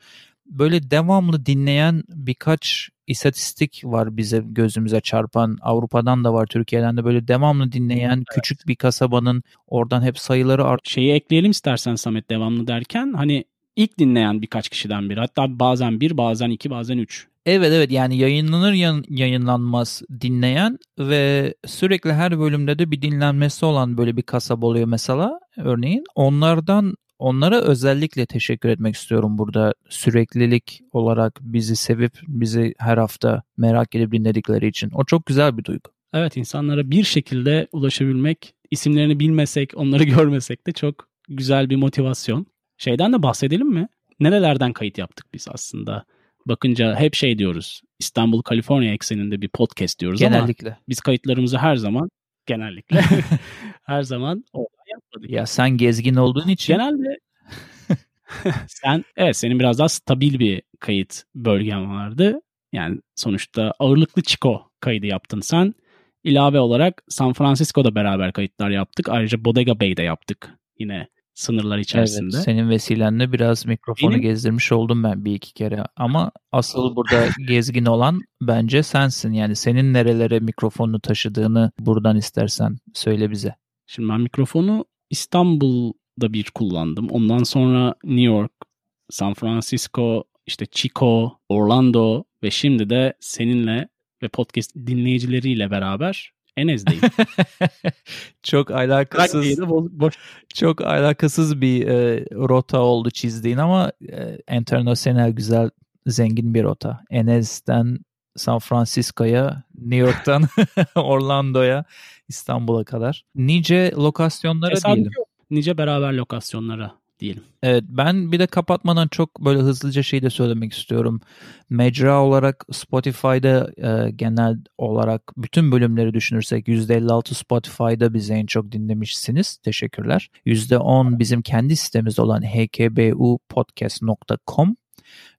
Böyle 0.45 0.91
devamlı 0.91 1.45
dinleyen 1.45 2.03
birkaç 2.09 2.89
istatistik 3.11 3.81
var 3.83 4.17
bize 4.17 4.43
gözümüze 4.45 5.01
çarpan. 5.01 5.57
Avrupa'dan 5.61 6.23
da 6.23 6.33
var, 6.33 6.45
Türkiye'den 6.45 6.97
de 6.97 7.05
böyle 7.05 7.27
devamlı 7.27 7.71
dinleyen 7.71 8.23
küçük 8.35 8.67
bir 8.67 8.75
kasabanın 8.75 9.43
oradan 9.67 10.01
hep 10.01 10.19
sayıları 10.19 10.65
art. 10.65 10.89
Şeyi 10.89 11.13
ekleyelim 11.13 11.51
istersen 11.51 11.95
Samet 11.95 12.29
devamlı 12.29 12.67
derken 12.67 13.13
hani 13.13 13.45
ilk 13.75 13.99
dinleyen 13.99 14.41
birkaç 14.41 14.69
kişiden 14.69 15.09
biri. 15.09 15.19
Hatta 15.19 15.59
bazen 15.59 16.01
bir, 16.01 16.17
bazen 16.17 16.49
iki, 16.49 16.69
bazen 16.69 16.97
üç. 16.97 17.27
Evet 17.45 17.71
evet 17.73 17.91
yani 17.91 18.17
yayınlanır 18.17 18.73
yayınlanmaz 19.09 20.01
dinleyen 20.21 20.77
ve 20.99 21.53
sürekli 21.65 22.13
her 22.13 22.39
bölümde 22.39 22.79
de 22.79 22.91
bir 22.91 23.01
dinlenmesi 23.01 23.65
olan 23.65 23.97
böyle 23.97 24.17
bir 24.17 24.21
kasaba 24.21 24.65
oluyor 24.65 24.87
mesela 24.87 25.39
örneğin. 25.57 26.03
Onlardan 26.15 26.95
onlara 27.21 27.61
özellikle 27.61 28.25
teşekkür 28.25 28.69
etmek 28.69 28.95
istiyorum 28.95 29.37
burada 29.37 29.73
süreklilik 29.89 30.81
olarak 30.91 31.39
bizi 31.41 31.75
sevip 31.75 32.13
bizi 32.27 32.73
her 32.77 32.97
hafta 32.97 33.43
merak 33.57 33.95
edip 33.95 34.11
dinledikleri 34.11 34.67
için. 34.67 34.89
O 34.93 35.05
çok 35.05 35.25
güzel 35.25 35.57
bir 35.57 35.63
duygu. 35.63 35.89
Evet 36.13 36.37
insanlara 36.37 36.91
bir 36.91 37.03
şekilde 37.03 37.67
ulaşabilmek, 37.71 38.53
isimlerini 38.71 39.19
bilmesek, 39.19 39.71
onları 39.75 40.03
görmesek 40.17 40.67
de 40.67 40.71
çok 40.71 41.07
güzel 41.29 41.69
bir 41.69 41.75
motivasyon. 41.75 42.45
Şeyden 42.77 43.13
de 43.13 43.23
bahsedelim 43.23 43.67
mi? 43.67 43.87
Nerelerden 44.19 44.73
kayıt 44.73 44.97
yaptık 44.97 45.25
biz 45.33 45.47
aslında? 45.49 46.05
Bakınca 46.45 46.95
hep 46.95 47.15
şey 47.15 47.37
diyoruz. 47.37 47.81
İstanbul, 47.99 48.41
Kaliforniya 48.41 48.93
ekseninde 48.93 49.41
bir 49.41 49.49
podcast 49.49 49.99
diyoruz 49.99 50.21
ama 50.21 50.35
Genellikle. 50.35 50.77
biz 50.89 50.99
kayıtlarımızı 50.99 51.57
her 51.57 51.75
zaman 51.75 52.09
genellikle 52.45 53.01
her 53.83 54.03
zaman 54.03 54.43
oradan 54.53 54.80
yapmadık. 55.15 55.31
Ya 55.31 55.45
sen 55.45 55.69
gezgin 55.69 56.15
olduğun 56.15 56.47
için 56.47 56.73
Genelde 56.73 57.19
sen 58.67 59.03
evet 59.17 59.37
senin 59.37 59.59
biraz 59.59 59.79
daha 59.79 59.89
stabil 59.89 60.39
bir 60.39 60.61
kayıt 60.79 61.23
bölgen 61.35 61.91
vardı. 61.91 62.41
Yani 62.73 62.99
sonuçta 63.15 63.73
ağırlıklı 63.79 64.21
Chico 64.21 64.71
kaydı 64.79 65.05
yaptın 65.05 65.39
sen. 65.39 65.73
İlave 66.23 66.59
olarak 66.59 67.03
San 67.09 67.33
Francisco'da 67.33 67.95
beraber 67.95 68.33
kayıtlar 68.33 68.69
yaptık. 68.69 69.09
Ayrıca 69.09 69.45
Bodega 69.45 69.79
Bay'de 69.79 70.03
yaptık. 70.03 70.49
Yine 70.79 71.07
sınırlar 71.33 71.77
içerisinde. 71.77 72.35
Evet, 72.35 72.45
senin 72.45 72.69
vesilenle 72.69 73.31
biraz 73.31 73.65
mikrofonu 73.65 74.11
Benim- 74.11 74.21
gezdirmiş 74.21 74.71
oldum 74.71 75.03
ben 75.03 75.25
bir 75.25 75.33
iki 75.33 75.53
kere. 75.53 75.83
Ama 75.95 76.31
asıl 76.51 76.95
burada 76.95 77.27
gezgin 77.47 77.85
olan 77.85 78.21
bence 78.41 78.83
sensin. 78.83 79.33
Yani 79.33 79.55
senin 79.55 79.93
nerelere 79.93 80.39
mikrofonu 80.39 80.99
taşıdığını 80.99 81.71
buradan 81.79 82.17
istersen 82.17 82.77
söyle 82.93 83.31
bize. 83.31 83.55
Şimdi 83.87 84.09
ben 84.09 84.21
mikrofonu 84.21 84.85
İstanbul'da 85.11 86.33
bir 86.33 86.51
kullandım. 86.51 87.09
Ondan 87.09 87.43
sonra 87.43 87.95
New 88.03 88.21
York, 88.21 88.51
San 89.09 89.33
Francisco, 89.33 90.23
işte 90.45 90.65
Chico, 90.71 91.39
Orlando 91.49 92.23
ve 92.43 92.51
şimdi 92.51 92.89
de 92.89 93.13
seninle 93.19 93.87
ve 94.23 94.27
podcast 94.27 94.75
dinleyicileriyle 94.75 95.71
beraber 95.71 96.31
Enes'deyim. 96.57 97.01
çok 98.43 98.71
alakasız 98.71 99.61
boş 99.91 100.13
çok 100.53 100.81
alakasız 100.81 101.61
bir 101.61 101.87
e, 101.87 102.25
rota 102.31 102.79
oldu 102.79 103.09
çizdiğin 103.09 103.57
ama 103.57 103.91
e, 104.11 104.37
internasyonel 104.57 105.31
güzel 105.31 105.69
zengin 106.05 106.53
bir 106.53 106.63
rota. 106.63 106.99
Enes'ten 107.09 107.97
San 108.35 108.59
Francisco'ya, 108.59 109.63
New 109.75 109.95
York'tan 109.97 110.43
Orlando'ya, 110.95 111.85
İstanbul'a 112.31 112.83
kadar. 112.83 113.23
Nice 113.35 113.91
lokasyonlara 113.91 114.73
Tesadüf 114.73 114.95
diyelim. 114.95 115.11
yok. 115.17 115.27
Nice 115.49 115.77
beraber 115.77 116.13
lokasyonlara 116.13 116.91
diyelim. 117.19 117.43
Evet 117.63 117.83
ben 117.87 118.31
bir 118.31 118.39
de 118.39 118.47
kapatmadan 118.47 119.07
çok 119.07 119.45
böyle 119.45 119.59
hızlıca 119.59 120.03
şey 120.03 120.21
de 120.23 120.29
söylemek 120.29 120.73
istiyorum. 120.73 121.21
Mecra 121.69 122.23
olarak 122.23 122.65
Spotify'da 122.71 123.71
e, 123.77 124.11
genel 124.11 124.57
olarak 124.77 125.21
bütün 125.37 125.71
bölümleri 125.71 126.13
düşünürsek 126.13 126.67
%56 126.67 127.33
Spotify'da 127.33 128.13
bizi 128.13 128.33
en 128.33 128.45
çok 128.45 128.71
dinlemişsiniz. 128.71 129.57
Teşekkürler. 129.57 130.29
%10 130.45 131.19
bizim 131.19 131.41
kendi 131.41 131.75
sitemiz 131.75 132.19
olan 132.19 132.41
hkbupodcast.com 132.41 134.75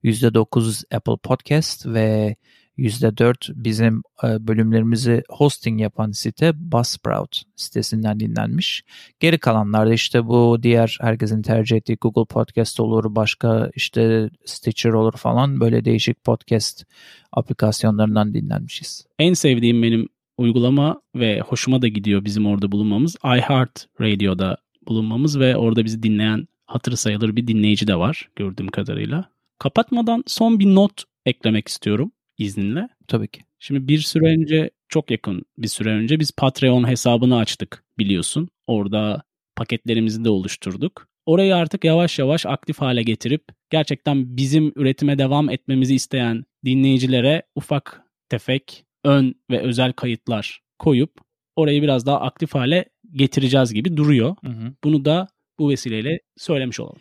%9 0.04 0.84
Apple 0.96 1.16
Podcast 1.22 1.86
ve 1.86 2.36
%4 2.78 3.52
bizim 3.54 4.02
e, 4.24 4.46
bölümlerimizi 4.46 5.22
hosting 5.28 5.80
yapan 5.80 6.10
site 6.10 6.52
Buzzsprout 6.54 7.42
sitesinden 7.56 8.20
dinlenmiş. 8.20 8.84
Geri 9.20 9.38
kalanlar 9.38 9.88
da 9.88 9.94
işte 9.94 10.26
bu 10.26 10.58
diğer 10.62 10.98
herkesin 11.00 11.42
tercih 11.42 11.76
ettiği 11.76 11.96
Google 12.00 12.24
Podcast 12.24 12.80
olur, 12.80 13.14
başka 13.14 13.70
işte 13.74 14.30
Stitcher 14.44 14.90
olur 14.90 15.16
falan 15.16 15.60
böyle 15.60 15.84
değişik 15.84 16.24
podcast 16.24 16.84
aplikasyonlarından 17.32 18.34
dinlenmişiz. 18.34 19.06
En 19.18 19.34
sevdiğim 19.34 19.82
benim 19.82 20.08
uygulama 20.38 21.00
ve 21.14 21.40
hoşuma 21.40 21.82
da 21.82 21.88
gidiyor 21.88 22.24
bizim 22.24 22.46
orada 22.46 22.72
bulunmamız. 22.72 23.16
iHeart 23.24 23.86
Radio'da 24.00 24.56
bulunmamız 24.86 25.38
ve 25.38 25.56
orada 25.56 25.84
bizi 25.84 26.02
dinleyen 26.02 26.48
hatırı 26.66 26.96
sayılır 26.96 27.36
bir 27.36 27.46
dinleyici 27.46 27.86
de 27.86 27.96
var 27.96 28.28
gördüğüm 28.36 28.68
kadarıyla. 28.68 29.24
Kapatmadan 29.58 30.24
son 30.26 30.58
bir 30.58 30.74
not 30.74 31.04
eklemek 31.26 31.68
istiyorum 31.68 32.12
izninle. 32.42 32.88
Tabii 33.08 33.28
ki. 33.28 33.40
Şimdi 33.58 33.88
bir 33.88 33.98
süre 33.98 34.24
önce 34.24 34.70
çok 34.88 35.10
yakın 35.10 35.42
bir 35.58 35.68
süre 35.68 35.90
önce 35.90 36.20
biz 36.20 36.32
Patreon 36.32 36.88
hesabını 36.88 37.36
açtık 37.36 37.84
biliyorsun. 37.98 38.48
Orada 38.66 39.22
paketlerimizi 39.56 40.24
de 40.24 40.30
oluşturduk. 40.30 41.08
Orayı 41.26 41.56
artık 41.56 41.84
yavaş 41.84 42.18
yavaş 42.18 42.46
aktif 42.46 42.80
hale 42.80 43.02
getirip 43.02 43.44
gerçekten 43.70 44.36
bizim 44.36 44.72
üretime 44.76 45.18
devam 45.18 45.50
etmemizi 45.50 45.94
isteyen 45.94 46.44
dinleyicilere 46.64 47.42
ufak 47.54 48.02
tefek 48.28 48.84
ön 49.04 49.34
ve 49.50 49.60
özel 49.60 49.92
kayıtlar 49.92 50.60
koyup 50.78 51.12
orayı 51.56 51.82
biraz 51.82 52.06
daha 52.06 52.20
aktif 52.20 52.54
hale 52.54 52.84
getireceğiz 53.12 53.74
gibi 53.74 53.96
duruyor. 53.96 54.36
Bunu 54.84 55.04
da 55.04 55.28
bu 55.58 55.70
vesileyle 55.70 56.18
söylemiş 56.36 56.80
olalım. 56.80 56.98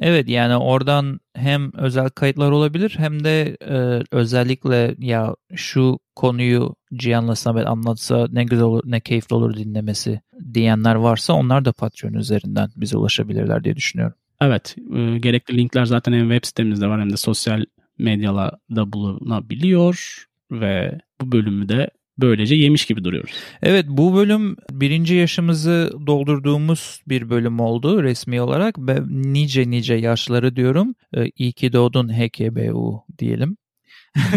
Evet 0.00 0.28
yani 0.28 0.56
oradan 0.56 1.20
hem 1.34 1.72
özel 1.76 2.10
kayıtlar 2.10 2.50
olabilir 2.50 2.94
hem 2.96 3.24
de 3.24 3.56
e, 3.68 4.02
özellikle 4.12 4.94
ya 4.98 5.36
şu 5.54 5.98
konuyu 6.14 6.74
Cihan'la 6.94 7.36
Samet 7.36 7.66
anlatsa 7.66 8.28
ne 8.32 8.44
güzel 8.44 8.64
olur 8.64 8.82
ne 8.84 9.00
keyifli 9.00 9.36
olur 9.36 9.56
dinlemesi 9.56 10.20
diyenler 10.54 10.94
varsa 10.94 11.32
onlar 11.32 11.64
da 11.64 11.72
Patreon 11.72 12.14
üzerinden 12.14 12.70
bize 12.76 12.96
ulaşabilirler 12.96 13.64
diye 13.64 13.76
düşünüyorum. 13.76 14.16
Evet, 14.40 14.76
e, 14.96 15.18
gerekli 15.18 15.56
linkler 15.56 15.84
zaten 15.84 16.12
hem 16.12 16.30
web 16.30 16.44
sitemizde 16.44 16.88
var 16.88 17.00
hem 17.00 17.10
de 17.10 17.16
sosyal 17.16 17.64
medyada 17.98 18.92
bulunabiliyor 18.92 20.24
ve 20.50 21.00
bu 21.20 21.32
bölümü 21.32 21.68
de 21.68 21.90
böylece 22.20 22.54
yemiş 22.54 22.86
gibi 22.86 23.04
duruyoruz. 23.04 23.32
Evet 23.62 23.86
bu 23.88 24.14
bölüm 24.14 24.56
birinci 24.70 25.14
yaşımızı 25.14 25.92
doldurduğumuz 26.06 27.00
bir 27.08 27.30
bölüm 27.30 27.60
oldu 27.60 28.02
resmi 28.02 28.40
olarak 28.40 28.78
ve 28.78 29.00
nice 29.08 29.70
nice 29.70 29.94
yaşları 29.94 30.56
diyorum. 30.56 30.94
Ee, 31.16 31.30
iyi 31.36 31.52
ki 31.52 31.72
doğdun 31.72 32.08
HKBU 32.08 33.04
diyelim. 33.18 33.56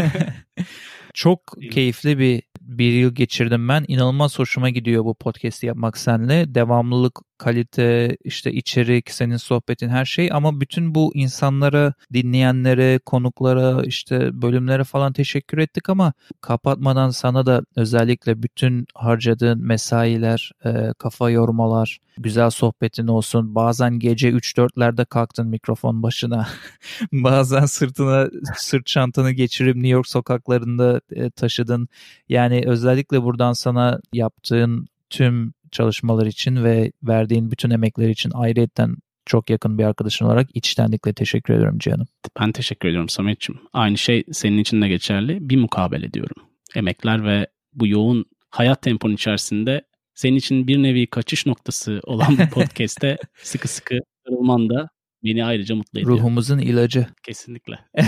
Çok 1.14 1.40
keyifli 1.72 2.20
bir 2.20 2.42
bir 2.62 2.94
yıl 2.94 3.16
geçirdim 3.16 3.68
ben. 3.68 3.86
İnanılmaz 3.88 4.40
hoşuma 4.40 4.70
gidiyor 4.70 5.06
bu 5.06 5.16
podcast'i 5.16 5.66
yapmak 5.66 5.98
seninle. 5.98 6.56
Devamlılık, 6.56 7.20
kalite, 7.38 8.18
işte 8.24 8.52
içerik, 8.54 9.12
senin 9.12 9.38
sohbetin 9.38 9.90
her 9.90 10.06
şey 10.06 10.30
ama 10.34 10.62
bütün 10.62 10.96
bu 10.96 11.12
insanlara, 11.16 11.94
dinleyenlere, 12.14 13.00
konuklara, 13.00 13.84
işte 13.84 14.42
bölümlere 14.42 14.84
falan 14.84 15.14
teşekkür 15.14 15.58
ettik 15.58 15.90
ama 15.90 16.14
kapatmadan 16.42 17.10
sana 17.10 17.46
da 17.46 17.64
özellikle 17.76 18.44
bütün 18.44 18.88
harcadığın 18.96 19.60
mesailer, 19.66 20.52
e, 20.66 20.94
kafa 20.98 21.30
yormalar, 21.30 22.00
güzel 22.18 22.50
sohbetin 22.50 23.08
olsun. 23.08 23.56
Bazen 23.56 24.00
gece 24.00 24.30
3-4'lerde 24.30 25.06
kalktın 25.06 25.48
mikrofon 25.48 26.04
başına. 26.04 26.48
Bazen 27.12 27.66
sırtına 27.66 28.30
sırt 28.58 28.86
çantanı 28.86 29.32
geçirip 29.32 29.76
New 29.76 29.90
York 29.90 30.08
sokaklarında 30.08 31.02
e, 31.12 31.30
taşıdın. 31.30 31.88
Yani 32.30 32.64
özellikle 32.66 33.24
buradan 33.24 33.54
sana 33.54 34.00
yaptığın 34.14 34.88
tüm 35.10 35.54
çalışmalar 35.74 36.26
için 36.26 36.64
ve 36.64 36.92
verdiğin 37.04 37.52
bütün 37.52 37.70
emekler 37.70 38.10
için 38.10 38.32
ayrıyetten 38.34 38.96
çok 39.26 39.50
yakın 39.50 39.78
bir 39.78 39.84
arkadaşın 39.84 40.26
olarak 40.26 40.50
içtenlikle 40.54 41.14
teşekkür 41.14 41.54
ediyorum 41.54 41.80
Cihan'ım. 41.80 42.08
Ben 42.40 42.52
teşekkür 42.52 42.90
ediyorum 42.90 43.10
Samet'ciğim. 43.10 43.62
Aynı 43.74 43.98
şey 43.98 44.24
senin 44.32 44.58
için 44.58 44.82
de 44.82 44.88
geçerli. 44.88 45.50
Bir 45.50 45.58
mukabele 45.58 46.14
diyorum. 46.14 46.36
Emekler 46.76 47.26
ve 47.26 47.48
bu 47.74 47.88
yoğun 47.88 48.26
hayat 48.50 48.82
tempon 48.82 49.12
içerisinde 49.12 49.82
senin 50.16 50.36
için 50.36 50.68
bir 50.68 50.84
nevi 50.84 51.08
kaçış 51.08 51.46
noktası 51.46 52.02
olan 52.04 52.38
bu 52.38 52.50
podcast'te 52.54 53.18
sıkı 53.44 53.68
sıkı 53.68 53.96
sarılman 54.26 54.70
da 54.70 54.90
beni 55.24 55.46
ayrıca 55.46 55.76
mutlu 55.76 56.00
ediyor. 56.00 56.18
Ruhumuzun 56.18 56.60
ilacı. 56.60 57.08
Kesinlikle. 57.24 57.80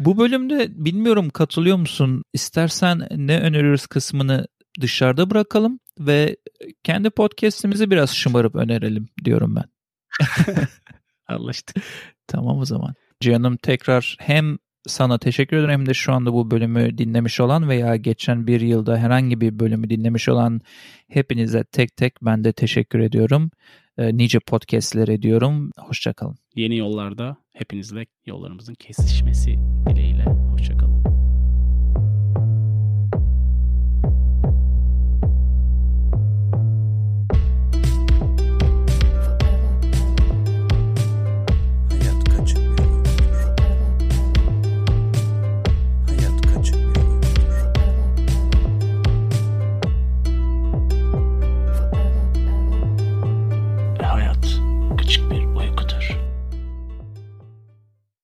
Bu 0.00 0.18
bölümde 0.18 0.66
bilmiyorum 0.84 1.30
katılıyor 1.30 1.76
musun? 1.76 2.22
İstersen 2.32 3.08
ne 3.16 3.40
öneririz 3.40 3.86
kısmını 3.86 4.46
dışarıda 4.80 5.30
bırakalım 5.30 5.80
ve 6.00 6.36
kendi 6.84 7.10
podcast'imizi 7.10 7.90
biraz 7.90 8.14
şımarıp 8.14 8.54
önerelim 8.54 9.08
diyorum 9.24 9.56
ben. 9.56 9.64
Anlaştık. 11.28 11.76
Tamam 12.26 12.58
o 12.58 12.64
zaman. 12.64 12.94
Cihan'ım 13.20 13.56
tekrar 13.56 14.16
hem 14.20 14.58
sana 14.86 15.18
teşekkür 15.18 15.56
ederim 15.56 15.70
hem 15.70 15.86
de 15.86 15.94
şu 15.94 16.12
anda 16.12 16.32
bu 16.32 16.50
bölümü 16.50 16.98
dinlemiş 16.98 17.40
olan 17.40 17.68
veya 17.68 17.96
geçen 17.96 18.46
bir 18.46 18.60
yılda 18.60 18.98
herhangi 18.98 19.40
bir 19.40 19.58
bölümü 19.58 19.90
dinlemiş 19.90 20.28
olan 20.28 20.60
hepinize 21.08 21.64
tek 21.64 21.96
tek 21.96 22.14
ben 22.22 22.44
de 22.44 22.52
teşekkür 22.52 22.98
ediyorum. 22.98 23.50
Ee, 23.98 24.16
nice 24.16 24.38
podcastler 24.40 25.08
ediyorum. 25.08 25.70
Hoşçakalın. 25.78 26.36
Yeni 26.56 26.76
yollarda 26.76 27.36
hepinizle 27.52 28.06
yollarımızın 28.26 28.74
kesişmesi 28.74 29.58
dileğiyle. 29.88 30.24